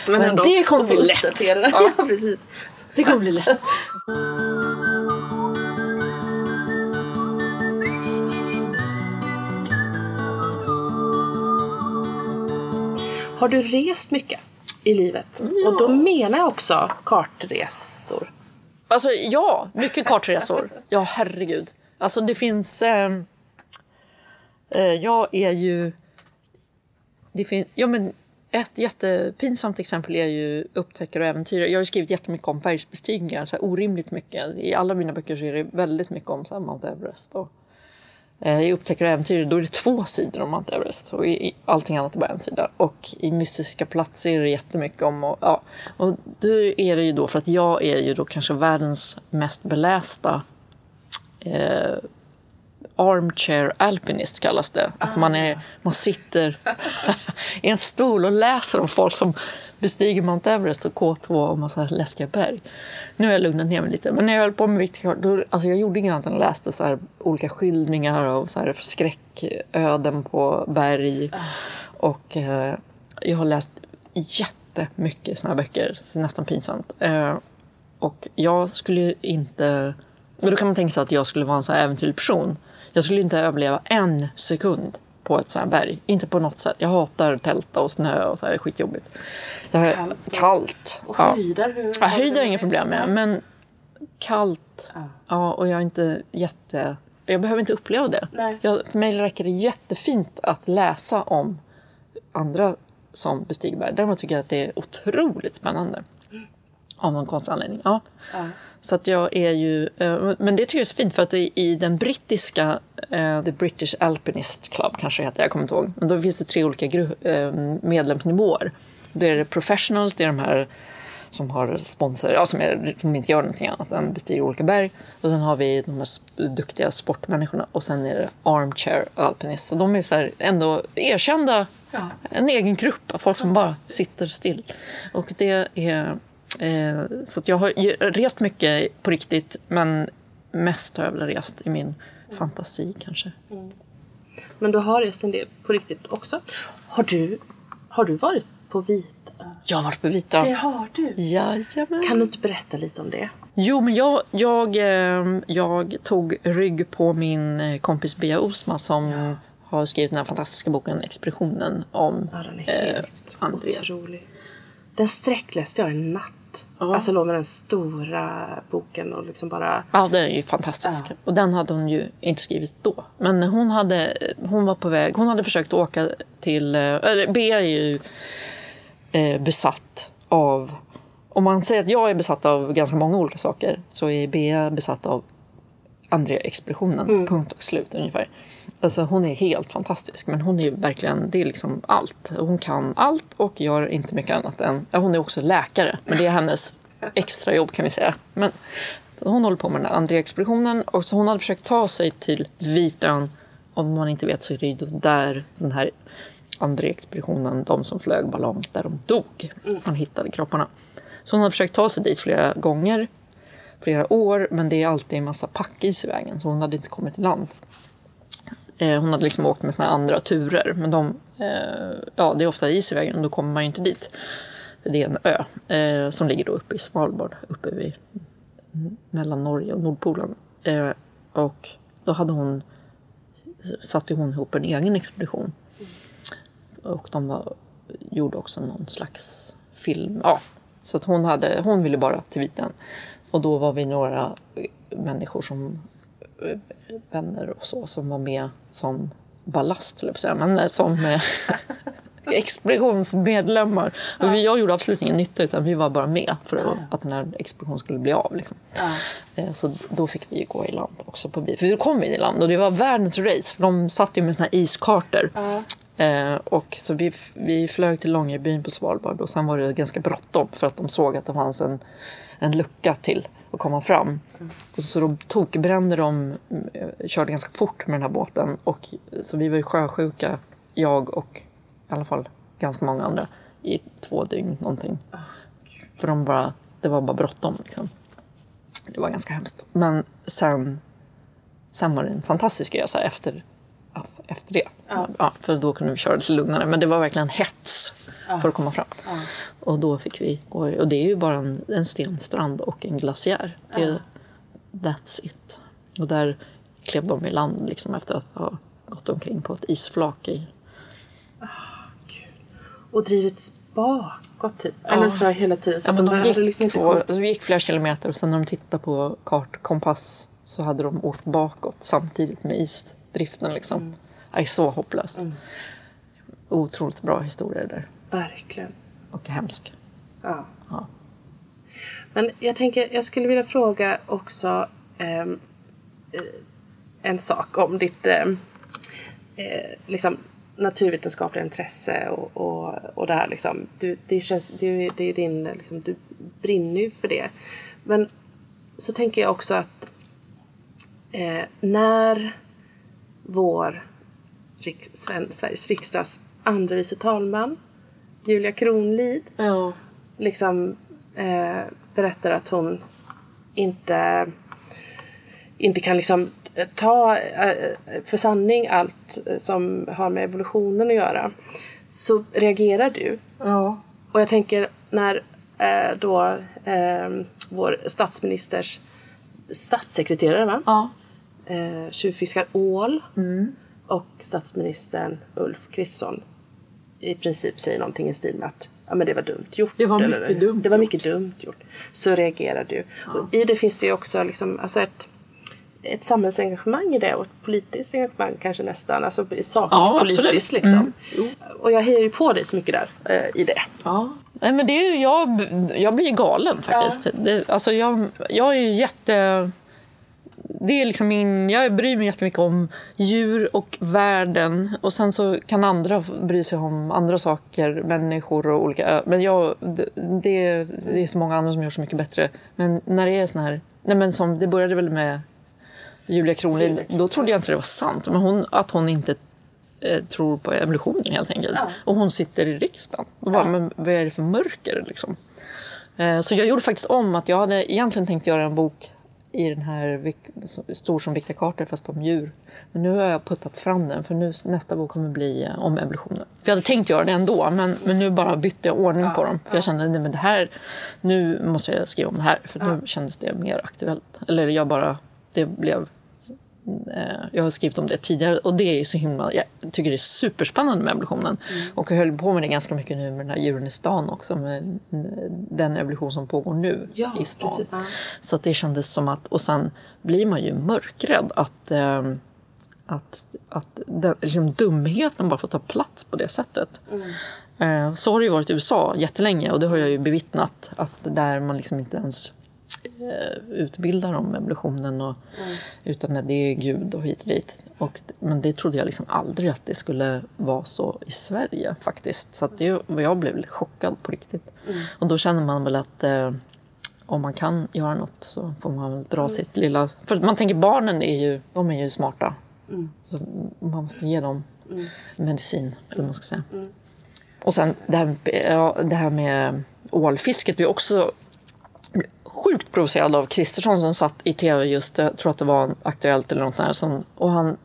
[0.07, 1.41] Men det kommer bli lätt.
[1.71, 2.39] Ja, precis.
[2.95, 3.61] Det kommer bli lätt.
[13.39, 14.39] Har du rest mycket
[14.83, 15.41] i livet?
[15.65, 18.29] Och då menar jag också kartresor.
[18.87, 20.69] Alltså ja, mycket kartresor.
[20.89, 21.71] Ja, herregud.
[21.97, 22.81] Alltså det finns...
[22.81, 23.25] ehm,
[24.69, 25.91] eh, jag är ju...
[27.31, 28.13] Det fin, ja, men
[28.51, 31.67] ett jättepinsamt exempel är ju upptäckare och äventyrare.
[31.67, 34.57] Jag har skrivit jättemycket om bergsbestigningar, så orimligt mycket.
[34.57, 37.35] I alla mina böcker så är det väldigt mycket om så Mount Everest.
[37.35, 37.58] Och, eh,
[38.45, 41.55] I upptäckare och äventyrare då är det två sidor om Mount Everest och i, i
[41.65, 42.71] allting annat är bara en sida.
[42.77, 45.23] Och i mystiska platser är det jättemycket om...
[45.23, 45.61] Och, ja,
[45.97, 49.63] och då är det ju då för att jag är ju då kanske världens mest
[49.63, 50.41] belästa
[51.39, 51.95] eh,
[52.95, 54.91] armchair alpinist kallas det.
[54.97, 56.57] Att man, är, man sitter
[57.61, 59.33] i en stol och läser om folk som
[59.79, 62.61] bestiger Mount Everest och K2 och massa läskiga berg.
[63.17, 64.11] Nu har jag lugnat ner mig lite.
[64.11, 66.71] Men när jag höll på med Viktkartan då, alltså jag gjorde inget annat än läste
[66.71, 71.31] så här olika skildringar av så här skräcköden på berg.
[71.97, 72.75] Och eh,
[73.21, 73.81] jag har läst
[74.13, 76.93] jättemycket såna här böcker, så nästan pinsamt.
[76.99, 77.37] Eh,
[77.99, 79.93] och jag skulle ju inte...
[80.41, 82.57] Och då kan man tänka sig att jag skulle vara en så här äventyrlig person.
[82.93, 84.97] Jag skulle inte överleva en sekund
[85.29, 86.01] på ett sånt här berg.
[86.05, 86.75] Inte på något sätt.
[86.77, 89.17] Jag hatar tälta och snö och så här, det är skitjobbigt.
[89.71, 90.31] Jag, Kallt.
[90.31, 91.01] kallt.
[91.05, 91.33] Och ja.
[91.35, 91.69] höjdar?
[91.69, 93.41] Hur Ja, höjd har jag inga problem med, men
[94.19, 94.91] kallt.
[94.93, 95.03] Ja.
[95.27, 96.97] Ja, och jag är inte jätte...
[97.25, 98.27] Jag behöver inte uppleva det.
[98.31, 98.57] Nej.
[98.61, 101.59] Jag, för mig räcker det jättefint att läsa om
[102.31, 102.75] andra
[103.11, 103.93] som bestiger berg.
[103.95, 106.03] Däremot tycker jag att det är otroligt spännande.
[106.97, 107.81] Av någon konstig anledning.
[107.83, 107.99] Ja.
[108.33, 108.45] Ja.
[108.81, 109.89] Så att jag är ju...
[109.97, 112.79] eh, Men det tycker jag är så fint för att det i den brittiska,
[113.11, 115.91] eh, The British Alpinist Club kanske det heter, jag kommer inte ihåg.
[115.95, 116.85] Men då finns det tre olika
[117.21, 117.51] eh,
[117.81, 118.71] medlemsnivåer.
[119.13, 120.67] Då är det professionals, det är de här
[121.29, 124.91] som har sponsor, ja, som, är, som inte gör någonting annat än bestiger olika berg.
[125.21, 129.71] Och sen har vi de här duktiga sportmänniskorna och sen är det armchair alpinists.
[129.71, 132.09] Och de är så här ändå erkända, Ja.
[132.29, 134.63] en egen grupp av folk som bara sitter still.
[135.13, 136.17] Och det är...
[136.59, 137.69] Eh, så jag har
[138.11, 140.09] rest mycket på riktigt men
[140.51, 141.95] mest har jag väl rest i min
[142.31, 143.31] fantasi kanske.
[144.59, 146.41] Men du har rest en del på riktigt också.
[146.87, 147.37] Har du,
[147.89, 149.07] har du varit på Vitö?
[149.65, 150.37] Jag har varit på Vita.
[150.37, 151.13] har du.
[151.17, 152.03] Jajamän.
[152.07, 153.29] Kan du inte berätta lite om det?
[153.53, 159.35] Jo, men jag, jag, eh, jag tog rygg på min eh, kompis Bea Osma som
[159.63, 163.79] har skrivit den här fantastiska boken Expeditionen om Ja, den är eh, helt Andrea.
[163.81, 164.27] otrolig.
[164.95, 166.23] Den sträckläste jag en natt.
[166.79, 166.95] Ja.
[166.95, 169.83] Alltså med den stora boken och liksom bara...
[169.91, 171.05] Ja, den är ju fantastisk.
[171.09, 171.15] Ja.
[171.23, 172.93] Och den hade hon ju inte skrivit då.
[173.17, 174.17] Men hon, hade,
[174.49, 176.09] hon var på väg, hon hade försökt åka
[176.39, 176.75] till...
[176.75, 177.99] eh, Eller Bea är ju
[179.11, 180.71] eh, besatt av...
[181.29, 184.69] Om man säger att jag är besatt av ganska många olika saker så är Bea
[184.69, 185.23] besatt av
[186.09, 187.27] Andrea-expeditionen.
[187.27, 188.29] Punkt och slut ungefär.
[188.81, 190.27] Alltså hon är helt fantastisk.
[190.27, 192.31] Men hon är verkligen, det är liksom allt.
[192.37, 194.85] Hon kan allt och gör inte mycket annat än...
[194.91, 195.99] Ja, hon är också läkare.
[196.05, 196.75] Men det är hennes
[197.13, 198.15] extra jobb kan vi säga.
[198.33, 198.51] Men
[199.19, 200.81] hon håller på med den här Andrea-expeditionen.
[200.81, 203.29] Och så hon hade försökt ta sig till Vitön.
[203.73, 205.91] Om man inte vet så är det ju där den här
[206.59, 209.53] Andrea-expeditionen, de som flög ballong, där de dog.
[209.83, 210.67] Man hittade kropparna.
[211.23, 213.07] Så hon har försökt ta sig dit flera gånger,
[213.81, 216.89] flera år, men det är alltid en massa packis i vägen, så hon hade inte
[216.89, 217.47] kommit till land.
[218.77, 222.43] Eh, hon hade liksom åkt med sina här andra turer, men de, eh, ja, det
[222.43, 224.09] är ofta is i vägen och då kommer man ju inte dit.
[224.83, 227.93] Det är en ö eh, som ligger då uppe i Svalbard, uppe vid,
[229.09, 230.35] mellan Norge och Nordpolen.
[230.63, 230.89] Eh,
[231.33, 231.69] och
[232.03, 232.63] då hade hon,
[233.81, 235.53] satte hon ihop en egen expedition.
[236.83, 237.53] Och de var,
[238.11, 240.21] gjorde också någon slags film.
[240.23, 240.41] Ja,
[240.81, 242.73] så att hon, hade, hon ville bara till Viten.
[243.31, 244.35] Och då var vi några
[244.89, 245.81] människor som
[247.11, 249.11] vänner och så som var med som
[249.43, 251.21] ballast, men eh, som eh,
[252.69, 253.91] expeditionsmedlemmar.
[254.19, 257.01] Och vi- Jag gjorde absolut ingen nytta utan vi var bara med för att, att
[257.01, 258.35] den här expeditionen skulle bli av.
[258.35, 258.57] Liksom.
[259.35, 261.57] Eh, Så då fick vi gå i land också på bil.
[261.59, 263.55] För då kom vi i land och det var världens race.
[263.55, 265.31] För de satt ju med såna här iskartor.
[265.97, 269.99] Eh, och så vi, vi flög till Långebyn på Svalbard och sen var det ganska
[269.99, 271.79] bråttom för att de såg att det fanns en,
[272.39, 274.19] en lucka till att komma fram.
[274.77, 276.33] Och så då tokbrände de,
[276.73, 280.39] eh, körde ganska fort med den här båten och eh, så vi var ju sjösjuka
[280.73, 281.41] jag och
[281.89, 282.29] i alla fall
[282.59, 283.27] ganska många andra
[283.63, 284.97] i två dygn någonting.
[285.95, 287.89] För de bara, det var bara bråttom liksom.
[288.85, 289.65] Det var ganska hemskt.
[289.71, 290.81] Men sen,
[291.71, 293.43] sen var det en fantastisk resa efter,
[294.31, 294.63] efter det.
[295.17, 295.33] Ja.
[295.41, 296.65] för då kunde vi köra lite lugnare.
[296.65, 297.93] Men det var verkligen hets
[298.41, 298.87] för att komma fram.
[299.59, 300.59] Och då fick vi gå.
[300.59, 303.57] Och det är ju bara en, en stenstrand och en glaciär.
[303.75, 304.01] Det är,
[304.71, 305.59] That's it.
[305.99, 306.37] Och där
[306.83, 310.47] klev de i land liksom efter att ha gått omkring på ett isflak i
[312.91, 314.75] Och drivits bakåt typ.
[314.83, 315.81] Eller så hela tiden.
[315.81, 318.45] Så Ja, men de gick, liksom två, de gick flera kilometer och sen när de
[318.45, 323.53] tittade på kartkompass så hade de åkt bakåt samtidigt med isdriften.
[323.53, 323.81] Liksom.
[323.81, 323.95] Mm.
[324.31, 325.19] Är så hopplöst.
[326.49, 327.87] Otroligt bra historia där.
[328.09, 328.71] Verkligen.
[329.11, 329.73] Och hemsk.
[330.21, 330.45] Ja.
[330.69, 330.87] Ja.
[332.13, 334.67] Men jag tänker, jag skulle vilja fråga också
[334.97, 335.39] ehm,
[336.11, 336.21] eh,
[337.01, 338.37] en sak om ditt ehm,
[339.35, 340.17] eh, liksom,
[340.55, 343.67] naturvetenskapliga intresse och, och, och det här liksom.
[343.79, 345.95] Du, det, känns, det, det är din, liksom, du
[346.41, 347.29] brinner ju för det.
[347.83, 348.07] Men
[348.77, 349.91] så tänker jag också att
[351.11, 352.37] eh, när
[353.23, 353.88] vår
[354.61, 357.57] riks, Sven, Sveriges riksdags andre vice talman
[358.25, 359.73] Julia Kronlid Ja.
[360.17, 360.75] liksom
[361.15, 361.61] eh,
[361.95, 362.83] berättar att hon
[363.55, 364.27] inte,
[365.57, 366.29] inte kan liksom
[366.75, 367.73] ta eh,
[368.05, 371.31] för sanning allt eh, som har med evolutionen att göra.
[371.89, 373.17] Så reagerar du.
[373.39, 373.81] ja.
[374.11, 375.23] Och jag tänker när
[375.57, 377.09] eh, då eh,
[377.49, 378.79] vår statsministers
[379.51, 380.61] statssekreterare va?
[380.65, 380.89] ja.
[381.55, 383.55] eh, tjuvfiskar ål Mm.
[383.89, 386.21] Och statsministern Ulf Kristersson
[386.99, 389.73] i princip säger någonting i stil med att ja, men det var dumt gjort.
[389.77, 390.81] Det var mycket dumt Det var gjort.
[390.93, 391.63] mycket dumt gjort.
[391.91, 392.83] Så reagerar du.
[393.19, 395.07] Och I det finns det ju också liksom, alltså ett,
[395.83, 399.03] ett samhällsengagemang i det och ett politiskt engagemang kanske nästan.
[399.03, 400.51] Alltså Ja, sakpolitiskt absolut.
[400.63, 400.93] liksom.
[401.59, 403.61] Och jag hejar ju på dig så mycket där eh, i det.
[403.83, 404.13] Ja.
[404.33, 407.07] Nej, men det är ju, jag, jag blir galen faktiskt.
[407.13, 409.51] Det, alltså jag, jag är ju jätte...
[410.43, 414.77] Det är liksom min, jag bryr mig jättemycket om djur och världen.
[414.81, 419.03] Och sen så kan andra bry sig om andra saker, människor och olika...
[419.05, 419.89] Men jag, det,
[420.21, 422.29] det, är så många andra som gör så mycket bättre.
[422.55, 423.61] Men när det är sån här...
[423.81, 425.21] Nej men som, det började väl med
[426.05, 426.85] Julia Kronlid.
[426.87, 428.07] Då trodde jag inte det var sant.
[428.07, 429.15] Men hon, att hon inte
[429.79, 431.55] eh, tror på evolutionen helt enkelt.
[431.55, 431.67] Ja.
[431.85, 433.05] Och hon sitter i riksdagen.
[433.19, 435.15] Och bara, Men vad är det för mörker liksom?
[435.97, 438.91] Eh, så jag gjorde faktiskt om att jag hade egentligen tänkt göra en bok
[439.31, 440.13] i den här
[440.73, 442.31] stor som Viktor Carter fast om djur.
[442.71, 445.77] Men nu har jag puttat fram den för nu, nästa bok kommer bli eh, om
[445.77, 446.25] evolutionen.
[446.41, 449.23] För jag hade tänkt göra det ändå men, men nu bara bytte jag ordning på
[449.23, 449.39] dem.
[449.45, 450.49] För jag kände nej, men det här,
[451.01, 454.19] nu måste jag skriva om det här för nu kändes det mer aktuellt.
[454.27, 454.97] Eller jag bara,
[455.33, 455.87] det blev
[457.31, 459.97] Jag har skrivit om det tidigare och det är så himla, jag tycker det är
[459.97, 461.37] superspännande med evolutionen.
[461.75, 464.09] Och jag höll på med det ganska mycket nu med den här djuren i stan
[464.09, 464.79] också, med
[465.49, 467.49] den evolution som pågår nu Ja, i stan.
[467.49, 467.67] precis.
[467.71, 467.81] Ja.
[468.21, 472.03] Så det kändes som att, och sen blir man ju mörkrädd att, eh,
[472.85, 476.69] att, att den, liksom dumheten bara får ta plats på det sättet.
[477.57, 480.69] Eh, så har det ju varit i USA jättelänge och det har jag ju bevittnat
[480.75, 482.33] att där man liksom inte ens eh,
[483.49, 485.15] utbildar om evolutionen och,
[485.83, 487.57] utan att det är Gud och hit och dit.
[487.77, 492.35] Och, men det trodde jag liksom aldrig att det skulle vara så i Sverige faktiskt.
[492.35, 494.49] Så att det, jag blev chockad på riktigt.
[494.99, 496.31] Och då känner man väl att eh,
[497.05, 499.89] om man kan göra något så får man väl dra sitt lilla...
[500.05, 502.35] För man tänker barnen är ju, de är ju smarta.
[503.03, 503.17] Så
[503.59, 504.43] man måste ge dem
[505.15, 506.43] medicin, eller vad man ska säga.
[507.43, 510.59] Och sen det här, ja, det här med ålfisket.
[510.59, 511.11] Vi är också
[512.29, 516.31] sjukt provocerad av Kristersson som satt i tv just, jag tror att det var Aktuellt
[516.31, 516.73] eller något sånt där.
[516.73, 517.57] Som, och han,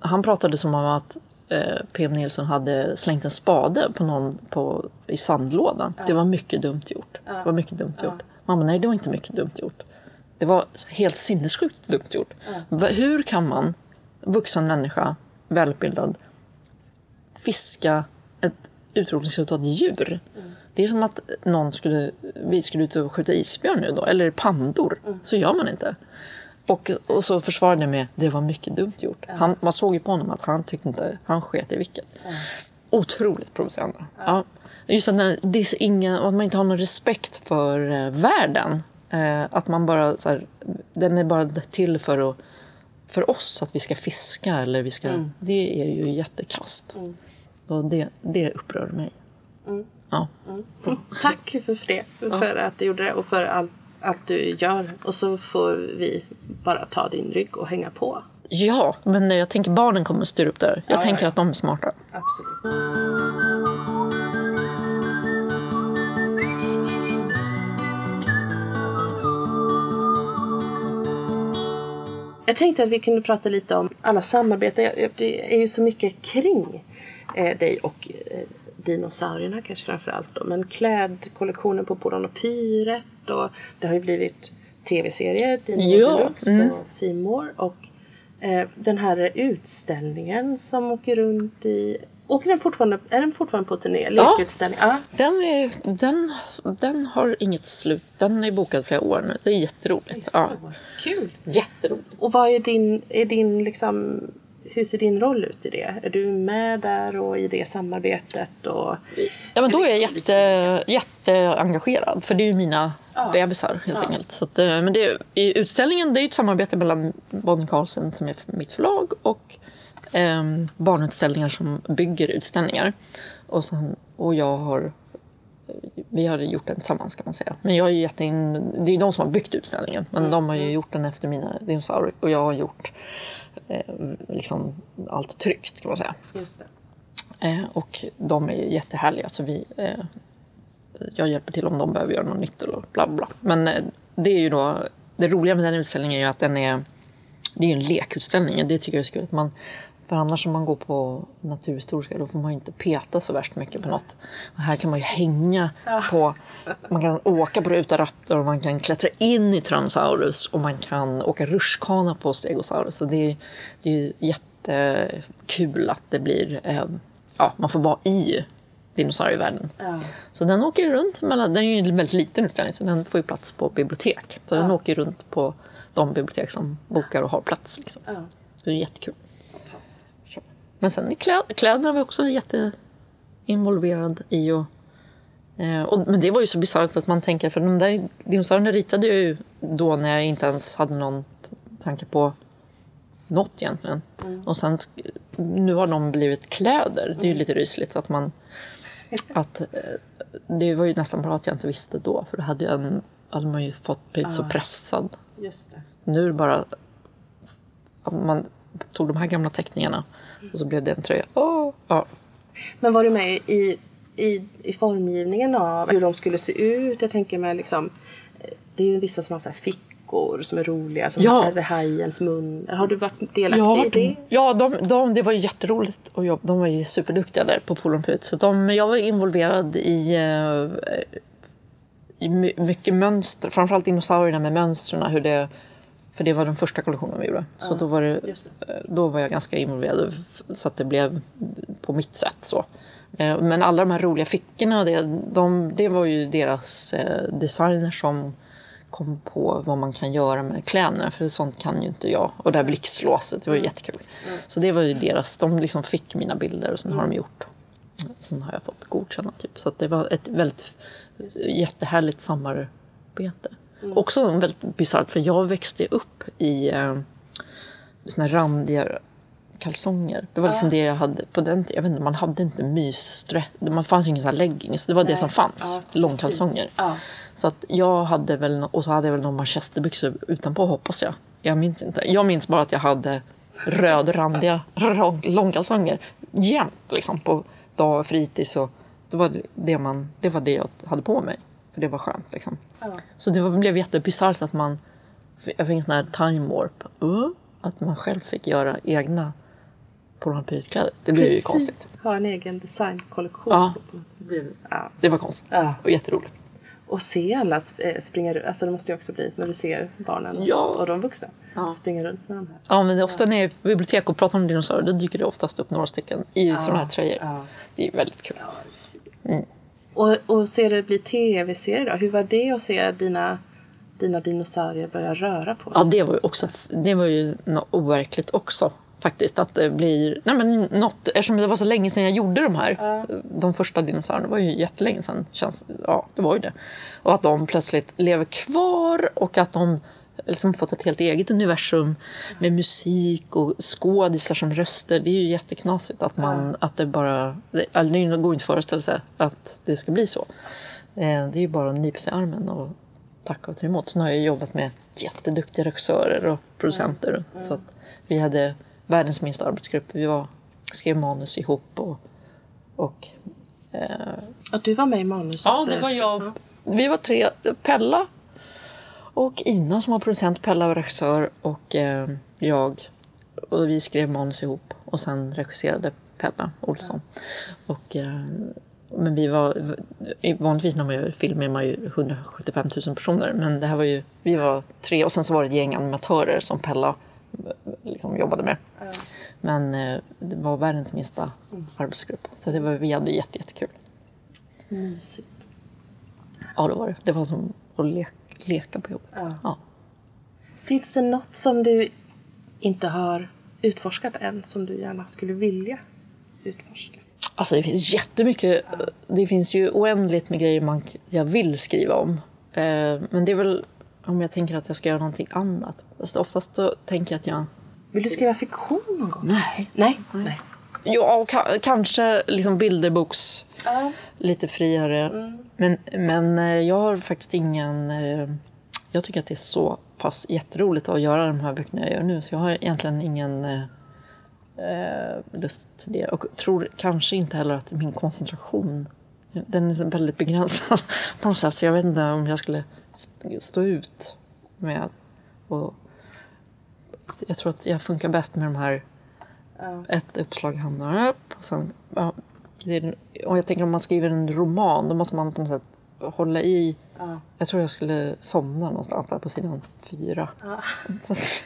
[0.00, 1.16] han pratade som om att
[1.48, 1.60] eh,
[1.92, 5.94] PM Nilsson hade slängt en spade på någon på, i sandlådan.
[6.06, 7.18] Det var mycket dumt gjort.
[7.24, 8.22] Det var mycket dumt gjort.
[8.44, 9.82] Mamma, nej det var inte mycket dumt gjort.
[10.38, 12.34] Det var helt sinnessjukt dumt gjort.
[12.68, 13.74] Va- Hur kan man,
[14.20, 15.16] vuxen människa,
[15.48, 16.14] välutbildad,
[17.38, 18.04] fiska
[18.40, 18.54] ett
[18.94, 20.20] utrotningshotat djur?
[20.74, 24.30] Det är som att någon skulle, vi skulle ut och skjuta isbjörn nu då, eller
[24.30, 25.00] pandor.
[25.22, 25.96] Så gör man inte.
[26.66, 29.26] Och, och så försvarade jag med det var mycket dumt gjort.
[29.28, 32.04] Han, man såg ju på honom att han tyckte inte, han sket i vilket.
[32.90, 34.04] Otroligt provocerande.
[34.18, 34.44] Ja.
[34.86, 38.82] Just att när, det är ingen, att man inte har någon respekt för eh, världen.
[39.10, 40.46] Eh, att man bara, så här,
[40.94, 42.36] den är bara till för, att,
[43.08, 46.96] för oss att vi ska fiska eller vi ska, det är ju jättekast.
[47.68, 49.10] Och det, det upprör mig.
[50.10, 50.28] Ja.
[51.22, 54.90] Tack för det, för att du gjorde det och för allt, allt du gör.
[55.04, 56.24] Och så får vi
[56.64, 58.22] bara ta din rygg och hänga på.
[58.48, 60.82] Ja, men jag tänker barnen kommer att styra upp där.
[60.86, 61.28] Jag Ja, tänker ja.
[61.28, 61.92] att de är smarta.
[62.12, 62.78] Absolut.
[72.46, 74.90] Jag tänkte att vi kunde prata lite om alla samarbeten.
[75.16, 76.84] Det är ju så mycket kring
[77.34, 78.40] eh, dig och eh,
[78.76, 80.28] dinosaurierna kanske framför allt.
[80.34, 80.44] Då.
[80.44, 84.52] Men klädkollektionen på Polarn och Pyret och det har ju blivit
[84.84, 86.70] tv-serie Dino Ja, Deluxe mm.
[86.70, 87.76] på More och
[88.40, 91.98] eh, den här utställningen som åker runt i
[92.28, 94.08] Åker den fortfarande, är den fortfarande på turné?
[94.10, 94.36] Ja.
[94.38, 94.78] Lekutställning?
[94.82, 94.96] Ja.
[95.10, 98.02] Den, är, den, den har inget slut.
[98.18, 99.36] Den är bokad flera år nu.
[99.42, 100.30] Det är jätteroligt.
[100.34, 100.50] Ja.
[100.50, 100.72] Så
[101.02, 101.30] kul!
[101.44, 102.08] Jätteroligt.
[102.18, 104.20] Och vad är din, är din liksom,
[104.74, 105.94] hur ser din roll ut i det?
[106.02, 108.66] Är du med där och i det samarbetet?
[108.66, 108.96] Och,
[109.54, 110.32] Ja, men då är jag jätte,
[110.86, 112.24] jätteengagerad.
[112.24, 113.30] För det är ju mina Ja.
[113.32, 114.06] bebisar helt Ja.
[114.08, 114.32] enkelt.
[114.32, 118.28] Så att, eh, men det, i utställningen det är ett samarbete mellan Bonnie Carlsen som
[118.28, 119.56] är mitt förlag och
[120.12, 120.42] eh,
[120.76, 122.92] barnutställningar som bygger utställningar.
[123.46, 124.92] Och, sen, och jag har
[126.08, 127.56] vi har gjort den tillsammans kan man säga.
[127.62, 128.52] Men jag är jättein,
[128.84, 130.06] det är ju de som har byggt utställningen.
[130.10, 132.14] Men de har ju gjort den efter mina dinosaurier.
[132.20, 132.92] Och jag har gjort
[133.68, 133.94] eh,
[134.28, 134.74] liksom
[135.08, 136.14] allt tryckt kan man säga.
[136.34, 136.66] just det.
[137.40, 139.28] Eh, och de är ju jättehärliga.
[139.28, 140.04] Så vi, eh,
[141.14, 143.28] jag hjälper till om de behöver göra något nytt eller bla bla.
[143.40, 143.82] Men eh,
[144.14, 146.84] det är ju då, det roliga med den utställningen är ju att den är,
[147.54, 148.68] det är ju en lekutställning.
[148.68, 149.22] Det tycker jag är så kul.
[149.22, 149.50] Att man,
[150.08, 153.56] för annars om man går på naturhistoriska då får man ju inte peta så värst
[153.56, 154.16] mycket på något.
[154.54, 155.70] Och här kan man ju hänga
[156.10, 156.34] på,
[156.88, 161.22] man kan åka på Rutaraptor och man kan klättra in i Tyrannosaurus och man kan
[161.22, 162.96] åka rutschkana på Stegosaurus.
[162.96, 163.36] Så det är,
[163.82, 166.84] det är ju jättekul att det blir, eh,
[167.36, 168.44] ja man får vara i
[168.94, 169.70] dinosaurievärlden.
[169.78, 170.00] Ja.
[170.32, 173.22] Så den åker runt, mellan, den är ju väldigt liten utställning så den får ju
[173.22, 174.40] plats på bibliotek.
[174.46, 175.54] Så den åker runt på
[175.94, 177.78] de bibliotek som bokar och har plats.
[177.78, 178.02] Liksom.
[178.06, 178.14] Ja.
[178.56, 179.14] Så det är jättekul.
[180.78, 184.50] Men sen är kläd, kläderna var också jätteinvolverad i.
[184.50, 184.64] Och,
[185.56, 188.72] eh, och, men det var ju så bisarrt att man tänker, för de där dinosaurierna
[188.72, 191.24] ritade jag ju då när jag inte ens hade någon
[191.80, 192.32] tanke på
[193.26, 194.02] något egentligen.
[194.44, 194.78] Och sen,
[195.36, 197.16] nu har de blivit kläder.
[197.20, 198.32] Det är ju lite rysligt att man...
[199.32, 199.66] Att, eh,
[200.46, 203.02] det var ju nästan bra att jag inte visste då, för då hade, jag en,
[203.30, 205.08] hade man ju fått blivit så pressad.
[205.36, 205.82] Just det.
[206.04, 206.64] Nu är det bara
[208.12, 208.46] man
[208.92, 210.04] tog de här gamla teckningarna
[210.52, 211.24] och så blev det en tröja.
[211.34, 212.06] Åh, ja.
[212.80, 213.78] Men var du med i,
[214.16, 217.02] i, i formgivningen av hur de skulle se ut?
[217.02, 217.90] Jag tänker mig liksom,
[218.40, 221.44] eh, det är ju vissa som har så här fickor som är roliga, som Ja.
[221.56, 222.66] är hajens mun.
[222.70, 224.16] Har du varit delaktig Ja, i det?
[224.28, 226.40] ja de, de, det var ju jätteroligt och jobb.
[226.42, 228.24] De var ju superduktiga där på Polon Put.
[228.24, 230.68] Så de, jag var involverad i, eh,
[232.56, 235.02] mycket mönster, framförallt dinosaurierna med mönstren.
[235.02, 235.48] Hur det,
[236.18, 237.44] för det var den första kollektionen vi gjorde.
[237.60, 240.14] Så då var, det, just eh, då var jag ganska involverad
[240.50, 241.20] så att det blev
[241.80, 242.36] på mitt sätt.
[242.40, 242.64] Så.
[243.18, 245.02] Eh, Men alla de här roliga fickorna, det,
[245.32, 248.34] de, det var ju deras eh, designer som
[248.90, 251.10] kom på vad man kan göra med kläderna.
[251.10, 252.32] För sånt kan ju inte jag.
[252.36, 254.02] Och det här blixtlåset, det var ju jättekul.
[254.48, 257.46] Så det var ju deras, de liksom fick mina bilder och sen har de gjort.
[258.18, 259.58] Sen har jag fått godkänna typ.
[259.60, 260.70] Så det var ett väldigt
[261.48, 263.48] jättehärligt samarbete.
[263.94, 266.98] Också väldigt bisarrt för jag växte upp i eh,
[268.06, 268.98] såna här randiga
[269.58, 270.26] kalsonger.
[270.32, 271.76] Det var liksom det jag hade på den tiden.
[271.76, 273.44] Jag vet inte, man hade inte myssträ.
[273.58, 274.86] Man fanns ju här leggings.
[274.86, 275.80] Det var det som fanns.
[275.92, 276.00] Ja.
[276.00, 276.68] Långkalsonger.
[276.76, 276.96] Ja.
[277.34, 281.14] Så att jag hade väl, och så hade jag väl några manchesterbyxor utanpå hoppas jag.
[281.42, 282.12] Jag minns inte.
[282.12, 283.22] Jag minns bara att jag hade
[283.66, 284.60] rödrandiga
[285.22, 285.98] långkalsonger
[286.30, 287.44] jämt liksom på
[287.76, 288.56] dag och fritids.
[288.56, 288.70] Och
[289.10, 291.38] det, var det, man, det var det jag hade på mig.
[291.78, 292.58] För det var skönt liksom.
[292.80, 292.92] Ja.
[293.16, 294.78] Så det var, blev jättebisarrt att man,
[295.56, 296.84] jag fick en sån här time warp.
[297.02, 297.28] Uh,
[297.60, 299.32] att man själv fick göra egna
[300.18, 300.90] Polarpytkläder.
[301.04, 301.44] Det blev ju Precis.
[301.44, 301.88] konstigt.
[302.02, 303.54] Ha en egen designkollektion.
[303.54, 303.74] Ja.
[304.18, 304.90] Det ja.
[305.00, 305.48] Det var konstigt.
[305.52, 305.74] Ja.
[305.82, 306.34] Och jätteroligt.
[306.86, 308.44] Och se alla eh, springa runt.
[308.44, 310.64] Alltså det måste ju också bli när du ser barnen Ja.
[310.64, 311.72] och de vuxna Ja.
[311.72, 312.56] springa runt med de här.
[312.68, 314.98] Ja, men det är ofta när jag är på bibliotek och pratar om dinosaurier då
[314.98, 317.18] dyker det oftast upp några stycken i sådana här tröjor.
[317.20, 317.44] Ja.
[317.74, 318.36] Det är väldigt kul.
[319.98, 321.96] Och, och se det bli tv-serie då.
[321.96, 323.38] Hur var det att se dina,
[323.98, 325.90] dina dinosaurier börja röra på Ja, sig?
[325.90, 328.72] det var ju också det var ju något overkligt också.
[329.00, 332.40] Faktiskt att det blir, nej men något, eftersom det var så länge sedan jag gjorde
[332.42, 333.04] de här,
[333.40, 336.52] de första dinosaurierna, var ju jättelänge sedan, känns, ja det var ju det.
[337.02, 339.80] Och att de plötsligt lever kvar och att de
[340.28, 341.96] liksom fått ett helt eget universum
[342.38, 345.00] med musik och skådisar som röster.
[345.00, 348.46] Det är ju jätteknasigt att man, att det bara, det, alltså, det går inte att
[348.46, 350.26] föreställa sig att det ska bli så.
[350.94, 352.68] Eh, Det är ju bara att nypa sig i armen och
[353.24, 353.88] tacka och ta emot.
[353.88, 357.24] Sen har jag jobbat med jätteduktiga regissörer och producenter.
[357.42, 357.60] Så att
[358.06, 358.54] Vi hade
[358.86, 359.84] världens minsta arbetsgrupp.
[359.92, 360.26] Vi var,
[360.72, 362.00] skrev manus ihop och,
[362.76, 363.08] och
[364.52, 365.44] Och du var med i manus...
[365.46, 366.32] Ja, det var jag.
[366.64, 367.30] Vi var tre.
[367.62, 368.06] Pella
[369.18, 370.42] och Ina som var producent.
[370.42, 372.08] Pella var regissör och eh,
[372.38, 372.90] jag.
[373.50, 377.00] Och vi skrev manus ihop och sen regisserade Pella Olsson.
[377.66, 378.24] Och, eh,
[378.90, 379.76] men vi var,
[380.38, 383.32] vanligtvis när man gör film är man ju 175 000 personer.
[383.32, 385.74] Men det här var ju, vi var tre och sen så var det ett gäng
[385.74, 386.94] animatörer som Pella
[387.46, 388.56] eh, liksom jobbade med.
[389.40, 391.30] Men eh, det var världens minsta
[391.76, 392.28] arbetsgrupp.
[392.40, 393.68] Så det var, vi hade jätte, jättekul.
[394.68, 395.48] Mysigt.
[396.56, 396.96] Ja, det var det.
[397.04, 399.08] Det var som att leka, leka på jobbet.
[399.14, 399.34] Ja.
[399.42, 399.58] Ja.
[400.62, 401.88] Finns det något som du
[402.60, 403.28] inte har
[403.62, 405.78] utforskat än som du gärna skulle vilja
[406.44, 407.00] utforska?
[407.34, 408.62] Alltså det finns jättemycket.
[409.06, 412.10] Det finns ju oändligt med grejer man, jag vill skriva om.
[412.52, 413.64] Eh, men det är väl
[414.04, 415.76] om jag tänker att jag ska göra någonting annat.
[415.98, 417.44] Fast oftast så tänker jag att jag...
[417.92, 419.22] Vill du skriva fiktion någon gång?
[419.26, 419.70] Nej.
[419.74, 420.00] Nej?
[420.12, 420.40] Nej.
[420.84, 423.46] Ja, ka- kanske liksom bilderboks...
[423.64, 423.92] Ja.
[424.18, 425.32] Lite friare.
[425.56, 427.90] Men, men eh, jag har faktiskt ingen...
[427.90, 428.28] eh,
[428.92, 432.02] Jag tycker att det är så pass jätteroligt att göra de här böckerna jag gör
[432.02, 432.22] nu.
[432.22, 433.62] Så jag har egentligen ingen eh,
[434.56, 436.06] eh, lust till det.
[436.06, 438.88] Och tror kanske inte heller att min koncentration...
[439.32, 440.80] Den är väldigt begränsad
[441.20, 441.54] på något sätt.
[441.54, 444.16] Så jag vet inte om jag skulle st- stå ut
[444.56, 444.88] med...
[445.48, 445.74] Och,
[447.26, 448.84] jag tror att jag funkar bäst med de här
[449.88, 451.34] ett uppslag hamnar upp.
[451.38, 451.72] Och sen,
[452.66, 452.94] är,
[453.26, 455.62] och jag tänker om man skriver en roman då måste man på något sätt
[456.14, 456.76] hålla i.
[456.98, 457.20] Ja.
[457.38, 460.28] Jag tror jag skulle somna någonstans där på sidan fyra.
[460.42, 460.62] Ja.
[461.02, 461.44] Så att-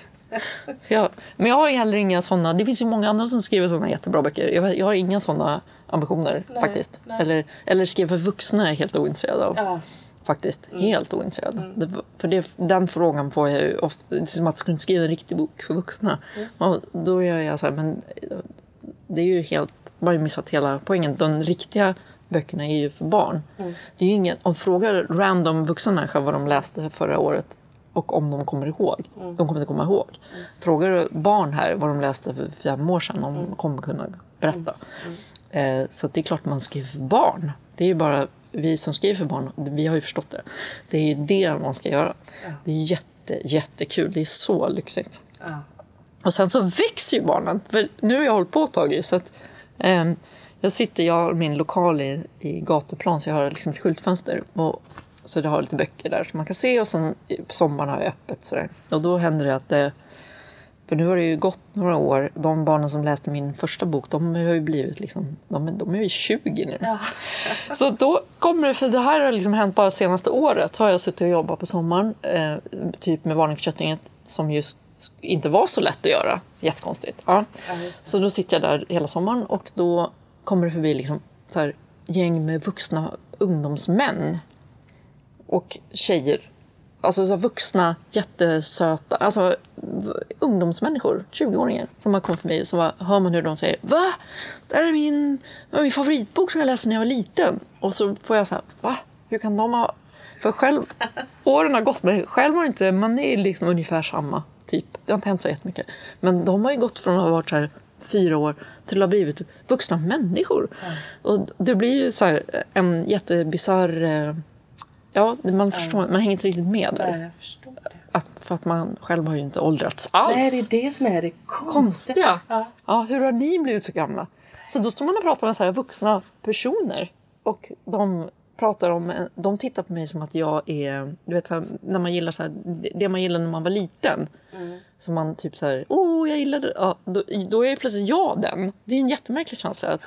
[0.88, 2.54] ja, men jag har heller inga sådana.
[2.54, 4.48] Det finns ju många andra som skriver sådana jättebra böcker.
[4.48, 7.00] Jag, jag har inga sådana ambitioner Nej, faktiskt.
[7.04, 7.20] nej.
[7.20, 9.54] Eller, eller skriva för vuxna är jag helt ointresserad av.
[9.56, 9.80] Ja.
[10.24, 10.70] Faktiskt.
[10.72, 11.72] Helt ointresserad.
[11.74, 14.02] Det, för det, den frågan får jag ju ofta.
[14.08, 16.18] Det är som att skriva en riktig bok för vuxna?
[16.38, 16.62] Just.
[16.62, 18.02] Och då gör jag så här, men
[19.06, 19.72] det är ju helt,
[20.02, 21.16] man ju missat hela poängen.
[21.16, 21.94] De riktiga
[22.28, 23.42] böckerna är ju för barn.
[23.98, 27.46] Det är ingen, om frågar random vuxna människor vad de läste förra året
[27.92, 29.10] och om de kommer ihåg.
[29.14, 30.06] De kommer inte komma ihåg.
[30.60, 34.06] Frågar du barn här vad de läste för fem år sedan, de kommer kunna
[34.40, 34.74] berätta.
[35.50, 37.52] Eh, så det är klart man skriver för barn.
[37.76, 40.42] Det är ju bara vi som skriver för barn, vi har ju förstått det.
[40.90, 42.14] Det är ju det man ska göra.
[42.64, 44.12] Det är jätte, jättekul.
[44.12, 45.20] Det är så lyxigt.
[45.38, 45.58] Ja.
[46.22, 47.60] Och sen så växer ju barnen.
[47.68, 49.32] För nu har jag hållit på ett tag så att
[50.60, 54.42] jag sitter, jag har min lokal i, i gatuplan så jag har liksom ett skyltfönster.
[54.52, 54.82] Och,
[55.24, 57.14] så det har lite böcker där som man kan se och sen
[57.46, 58.68] på sommaren har jag öppet sådär.
[58.92, 59.92] Och då händer det att det,
[60.88, 64.10] för nu har det ju gått några år, de barnen som läste min första bok,
[64.10, 66.78] de har ju blivit liksom, de, är- de är ju 20 nu.
[66.80, 66.98] Ja.
[67.74, 70.90] Så då kommer det, för det här har liksom hänt bara senaste året, så har
[70.90, 72.54] jag suttit och jobbat på sommaren, eh,
[73.00, 74.76] typ med varning för köttinget, som just
[75.20, 76.40] inte var så lätt att göra.
[76.60, 77.22] Jättekonstigt.
[77.26, 77.44] Ja.
[77.68, 77.74] Ja.
[77.90, 80.10] Så då sitter jag där hela sommaren och då
[80.44, 81.74] kommer det förbi liksom så här,
[82.06, 84.38] gäng med vuxna ungdomsmän
[85.46, 86.50] och tjejer.
[87.00, 89.56] Alltså så vuxna, jättesöta, alltså
[90.38, 94.14] ungdomsmänniskor, 20-åringar som har kommit förbi och så bara, hör man hur de säger Va?
[94.68, 95.38] Det här är min,
[95.70, 97.60] min favoritbok som jag läste när jag var liten.
[97.80, 98.98] Och så får jag så här, va?
[99.28, 99.94] Hur kan de ha...
[100.40, 100.82] För själv,
[101.44, 104.42] åren har gått, men själv har inte, man är liksom ungefär samma
[104.72, 104.98] typ.
[105.06, 105.86] Det har inte hänt så jättemycket.
[106.20, 107.70] Men de har ju gått från att ha varit så här
[108.00, 108.54] fyra år
[108.86, 110.68] till att ha blivit vuxna människor.
[111.22, 112.42] Och det blir ju så här
[112.74, 114.02] en jättebisarr...
[114.28, 114.34] eh,
[115.14, 117.10] Ja, man förstår, man hänger inte riktigt med där.
[117.12, 117.90] Nej, jag förstår det.
[118.12, 120.36] Att, för att man själv har ju inte åldrats alls.
[120.36, 121.72] Nej, det är det som är det konstiga.
[121.72, 122.40] Konstiga.
[122.48, 122.66] Ja.
[122.86, 124.26] Ja, hur har ni blivit så gamla?
[124.68, 127.12] Så då står man och pratar med så här vuxna personer.
[127.42, 131.54] Och de pratar om, de tittar på mig som att jag är, du vet så
[131.54, 132.52] här, när man gillar så här,
[132.94, 134.28] det man gillade när man var liten.
[134.98, 138.40] Så man typ så här, åh jag gillade ja, då, då är ju plötsligt jag
[138.40, 138.72] den.
[138.84, 139.88] Det är en jättemärklig känsla.
[139.88, 140.00] Att,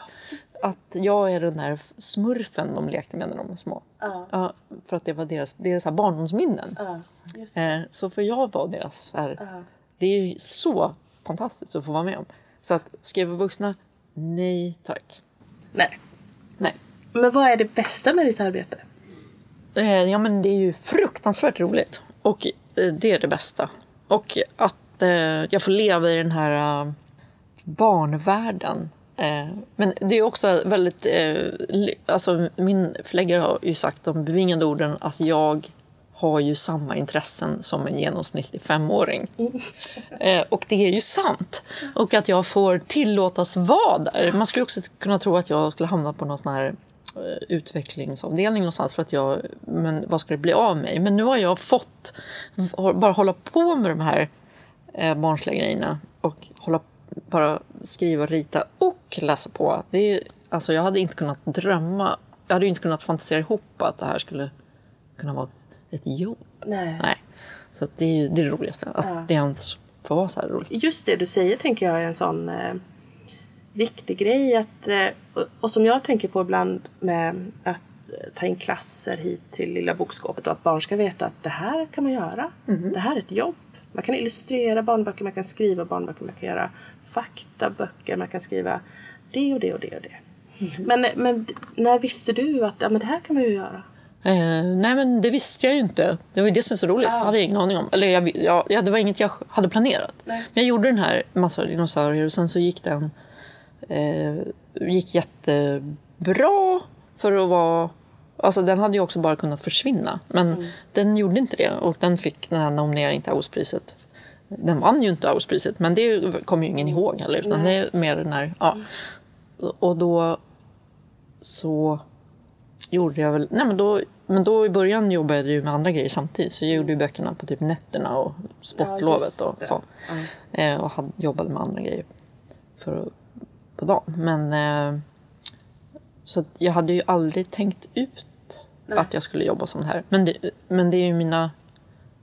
[0.64, 3.82] att jag är den där smurfen de lekte med när de var små.
[4.00, 4.28] Ja.
[4.30, 4.54] Ja,
[4.86, 6.78] för att det var deras, det är så här barndomsminnen.
[7.58, 9.64] Eh, så för jag var deras, så här,
[9.98, 12.26] det är ju så fantastiskt att få vara med om.
[12.62, 13.76] Så att skriva vuxna,
[14.14, 15.22] nej tack.
[15.74, 16.00] Nej.
[17.16, 18.78] Men vad är det bästa med ditt arbete?
[19.76, 22.02] Eh, ja men det är ju fruktansvärt roligt.
[22.22, 23.70] Och eh, det är det bästa.
[24.08, 25.10] Och att eh,
[25.50, 26.94] jag får leva i den här
[27.64, 28.90] barnvärlden.
[29.76, 31.06] Men det är också väldigt,
[32.06, 35.70] alltså min förläggare har ju sagt de bevingade orden att jag
[36.14, 39.28] har ju samma intressen som en genomsnittlig femåring.
[40.20, 41.64] Eh, och det är ju sant.
[41.96, 44.32] Och att jag får tillåtas vara där.
[44.32, 46.76] Man skulle också kunna tro att jag skulle hamna på någon sån här
[47.50, 51.00] utvecklingsavdelning någonstans för att jag, men vad ska det bli av mig?
[51.00, 52.14] Men nu har jag fått
[52.96, 54.30] bara hålla på med de här
[54.94, 56.80] eh, barnsliga grejerna och hålla,
[57.30, 59.84] bara skriva, rita och läsa på.
[59.90, 63.98] Det är, alltså jag hade inte kunnat drömma, jag hade inte kunnat fantisera ihop att
[63.98, 64.50] det här skulle
[65.18, 65.48] kunna vara
[65.92, 66.38] ett, jobb.
[66.66, 67.00] Nej.
[67.02, 67.18] Nej.
[67.72, 69.26] Så det är ju det, är det roligaste, att Ja.
[69.28, 70.84] det ens får vara så här roligt.
[70.84, 72.74] Just det du säger tänker jag är en sån eh,
[73.76, 74.56] viktig grej.
[74.56, 75.08] Att, eh,
[75.60, 79.96] och, som jag tänker på ibland med att eh, ta in klasser hit till Lilla
[79.96, 82.52] bokskåpet och att barn ska veta att det här kan man göra.
[82.94, 83.56] Det här är ett jobb.
[83.92, 86.70] Man kan illustrera barnböcker, man kan skriva barnböcker, man kan göra
[87.04, 88.80] faktaböcker, man kan skriva
[89.32, 90.16] det och det och det och det.
[90.80, 91.46] Men, men
[91.76, 93.84] när visste du att ja, men det här kan man ju göra?
[94.24, 96.18] Eh, nej men det visste jag ju inte.
[96.34, 97.08] Det var ju det som är så roligt.
[97.12, 97.18] Ja.
[97.18, 97.90] Jag hade ingen aning om.
[97.92, 100.14] Eller jag, jag, ja, det var inget jag hade planerat.
[100.24, 100.38] Nej.
[100.54, 103.12] Men jag gjorde den här massa dinosaurier och sen så gick den
[103.88, 104.36] eh,
[104.74, 106.80] gick jättebra
[107.18, 107.90] för att vara
[108.38, 110.20] Alltså den hade ju också bara kunnat försvinna.
[110.28, 111.72] Men den gjorde inte det.
[111.72, 113.96] Och den fick den här nomineringen till Augustpriset.
[114.48, 115.80] Den vann ju inte Augustpriset.
[115.80, 117.40] Men det kommer ju ingen ihåg heller.
[117.40, 118.78] Utan det är mer den här, ja.
[119.80, 120.38] Och då
[121.42, 122.00] så
[122.90, 123.48] gjorde jag väl...
[123.52, 126.54] Nej men då, men då i början jobbade jag ju med andra grejer samtidigt.
[126.54, 128.32] Så jag gjorde ju böckerna på typ nätterna och
[128.62, 129.82] sportlovet just och så.
[130.52, 132.06] Eh, och hade, jobbade med andra grejer
[132.78, 133.14] för, att-
[133.76, 134.14] på dagen.
[134.18, 135.00] Men eh,
[136.24, 138.10] så jag hade ju aldrig tänkt ut
[138.86, 138.98] Nej.
[138.98, 140.04] att jag skulle jobba som det här.
[140.10, 141.52] Men det, men det är ju mina...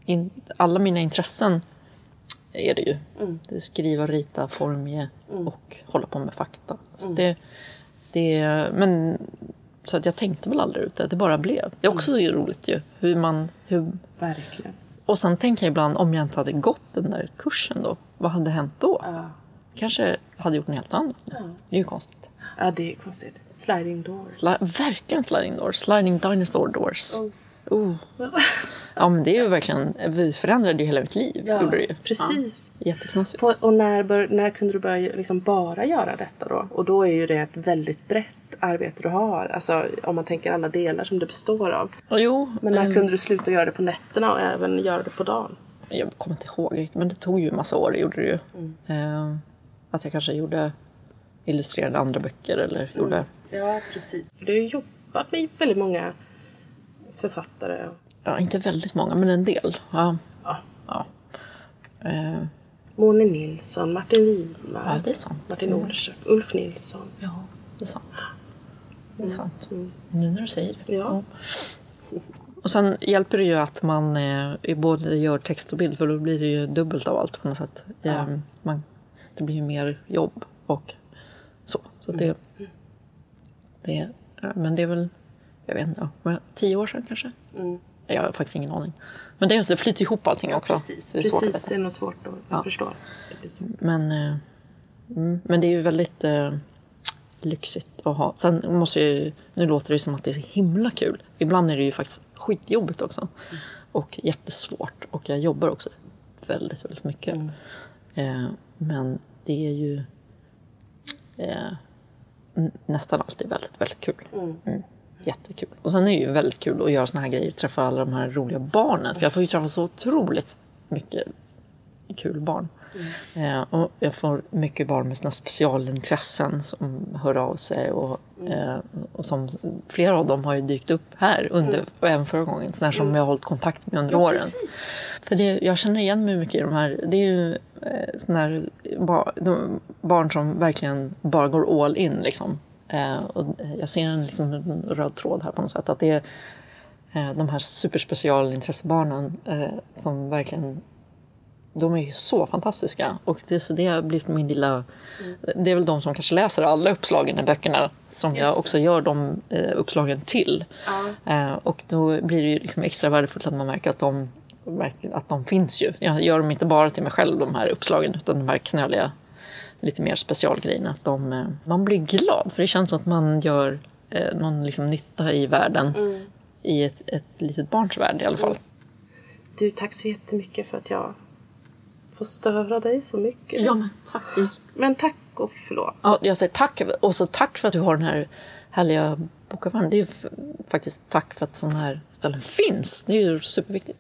[0.05, 1.61] In, alla mina intressen
[2.53, 2.97] är det ju.
[3.21, 3.39] Mm.
[3.49, 6.77] Det är skriva, rita, formge och hålla på med fakta.
[6.97, 7.37] Så det,
[8.13, 8.41] det,
[8.75, 9.19] men,
[9.85, 11.73] så att jag tänkte väl aldrig ut det, det bara blev.
[11.81, 12.81] Det är också så roligt ju.
[12.99, 14.73] Hur man, hur, Verkligen.
[15.07, 18.31] och sen tänker jag ibland, om jag inte hade gått den där kursen då, vad
[18.31, 19.01] hade hänt då?
[19.03, 19.31] Ja.
[19.75, 21.17] Kanske hade gjort något helt annat.
[21.25, 21.37] Ja.
[21.69, 22.29] Det är ju konstigt.
[22.59, 23.41] ja, det är konstigt.
[23.53, 24.39] Sliding doors.
[24.39, 25.77] Sli- verkligen sliding doors.
[25.77, 27.17] Sliding dinosaur doors.
[27.19, 27.31] Oh.
[27.71, 27.95] Oh.
[28.95, 31.43] Ja men det är ju verkligen, vi förändrade ju hela mitt liv.
[31.47, 31.95] Ja, gjorde det ju.
[32.05, 32.71] precis.
[32.79, 33.43] Ja, jätteknasigt.
[33.61, 36.67] Och när, bör, när kunde du börja liksom bara göra detta då?
[36.71, 38.27] Och då är ju det ett väldigt brett
[38.61, 39.47] arbete du har.
[39.47, 41.91] Alltså om man tänker alla delar som det består av.
[42.09, 45.03] Och jo, Men när eh, kunde du sluta göra det på nätterna och även göra
[45.03, 45.57] det på dagen?
[45.89, 48.27] jag kommer inte ihåg riktigt, men det tog ju en massa år, det gjorde det
[48.29, 48.39] ju.
[48.59, 48.75] Mm.
[48.87, 49.37] Eh,
[49.93, 50.73] att jag kanske gjorde,
[51.45, 54.33] illustrerade andra böcker eller gjorde, Ja, precis.
[54.39, 56.13] För du har jobbat med väldigt många
[57.17, 57.89] författare.
[58.25, 59.77] ja inte väldigt många, men en del.
[59.93, 60.17] Ja.
[60.45, 60.59] Ja.
[60.87, 61.07] Ja.
[62.01, 62.45] Eh,
[62.97, 65.39] Moni Nilsson, Martin Widmark, ja, det är sant.
[65.49, 67.09] Martin Olsson, Ulf Nilsson.
[67.21, 67.45] Ja,
[67.79, 68.05] det är sant.
[69.17, 69.69] Det är sant.
[69.71, 69.93] Mm.
[70.11, 70.95] Nu när du säger det.
[70.95, 71.23] Ja.
[72.63, 76.19] Och sen hjälper det ju att man eh, både gör text och bild för då
[76.19, 77.85] blir det ju dubbelt av allt på något sätt.
[78.03, 78.11] Ja.
[78.13, 78.83] Eh, man,
[79.35, 80.95] det blir ju mer jobb och
[81.65, 81.81] så.
[82.01, 82.37] så det,
[83.83, 84.09] det,
[84.41, 85.09] ja, men det är väl,
[85.67, 87.33] jag vet inte, ja, tio år sedan kanske?
[87.57, 87.79] Mm.
[88.07, 88.93] Jag har faktiskt ingen aning.
[89.39, 90.73] Men det, det flyter ihop allting också.
[90.73, 91.65] Precis, det är precis.
[91.65, 92.65] det är nog svårt att Ja.
[93.43, 93.65] Det så.
[93.79, 94.37] Men, eh,
[95.17, 96.55] mm, men det är ju väldigt eh,
[97.41, 98.33] lyxigt att ha.
[98.37, 101.23] Sen måste ju, nu låter det som att det är himla kul.
[101.39, 103.29] Ibland är det ju faktiskt skitjobbigt också.
[103.93, 105.05] Och jättesvårt.
[105.11, 105.91] Och jag jobbar också
[106.47, 107.39] väldigt, väldigt mycket.
[108.15, 108.49] Eh,
[108.87, 110.03] men det är ju
[111.37, 111.73] eh,
[112.87, 114.29] nästan alltid väldigt, väldigt kul.
[114.33, 114.83] Mm.
[115.25, 115.69] Jättekul.
[115.83, 117.51] Och sen är det ju väldigt kul att göra såna här grejer.
[117.51, 119.15] Träffa alla de här roliga barnen.
[119.15, 120.57] För jag får ju träffa så otroligt
[120.89, 121.25] mycket
[122.17, 122.69] kul barn.
[123.35, 127.91] Eh, och jag får mycket barn med sina specialintressen som hör av sig.
[127.91, 128.79] Och, eh,
[129.13, 129.49] och som,
[129.89, 132.73] flera av dem har ju dykt upp här under, och även förra gången.
[132.73, 134.39] Sådana som jag har hållit kontakt med under åren.
[134.39, 134.93] precis.
[135.23, 137.01] För det, jag känner igen mig mycket i de här.
[137.07, 137.53] Det är ju
[137.83, 138.69] eh, såna här
[138.99, 142.13] bar, de, barn som verkligen bara går all in.
[142.13, 142.61] Liksom.
[142.89, 145.89] Eh, och jag ser en, liksom, en röd tråd här på något sätt.
[145.89, 146.23] Att det är
[147.13, 150.81] eh, de här superspecialintressebarnen eh, som verkligen
[151.75, 153.19] de är ju så fantastiska.
[153.25, 154.85] Och det, så det har blivit min lilla...
[155.57, 159.01] Det är väl de som kanske läser alla uppslagen i böckerna som jag också gör
[159.01, 160.65] de eh, uppslagen till.
[160.87, 161.33] Ja.
[161.33, 164.29] Eh, och då blir det ju liksom extra värdefullt att man märker att de,
[164.65, 165.93] verkligen- att de finns ju.
[165.99, 169.13] Jag gör dem inte bara till mig själv, de här uppslagen, utan de här knöliga,
[169.81, 170.91] lite mer specialgrejerna.
[170.91, 173.79] Att de, eh, man blir glad, för det känns som att man gör
[174.11, 175.95] eh, någon liksom nytta i världen.
[176.63, 178.59] I ett, ett litet barns värld i alla fall.
[179.59, 181.15] Du, tack så jättemycket för att jag
[182.15, 183.63] får störa dig så mycket.
[183.75, 184.23] men tack.
[184.75, 185.95] Men tack och förlåt.
[186.03, 186.83] Ja, jag säger tack.
[187.01, 188.29] Och så tack för att du har den här
[188.71, 189.91] härliga bokaffären.
[189.91, 190.07] Det är ju
[190.69, 193.05] faktiskt tack för att sådana här ställen finns.
[193.05, 193.99] Det är ju superviktigt.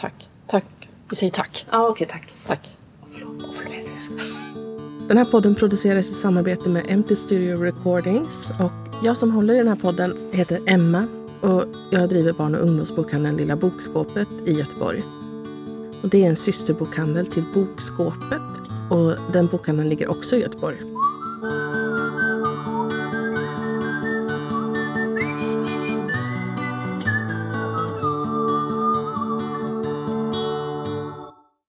[0.00, 0.14] Tack.
[0.46, 0.64] Tack.
[0.80, 0.88] Tack.
[1.10, 1.66] Vi säger tack.
[1.70, 2.32] Ja, okej, tack.
[2.46, 2.76] Tack.
[3.00, 3.42] Och förlåt.
[3.42, 5.08] Och förlåt.
[5.08, 8.50] Den här podden produceras i samarbete med Empty Studio Recordings.
[8.50, 11.06] Och jag som håller i den här podden heter Emma
[11.40, 15.02] och jag driver barn och ungdomsbokhandeln Lilla Bokskåpet i Göteborg.
[16.02, 18.42] Och det är en systerbokhandel till Bokskåpet
[18.90, 20.78] och den bokhandeln ligger också i Göteborg.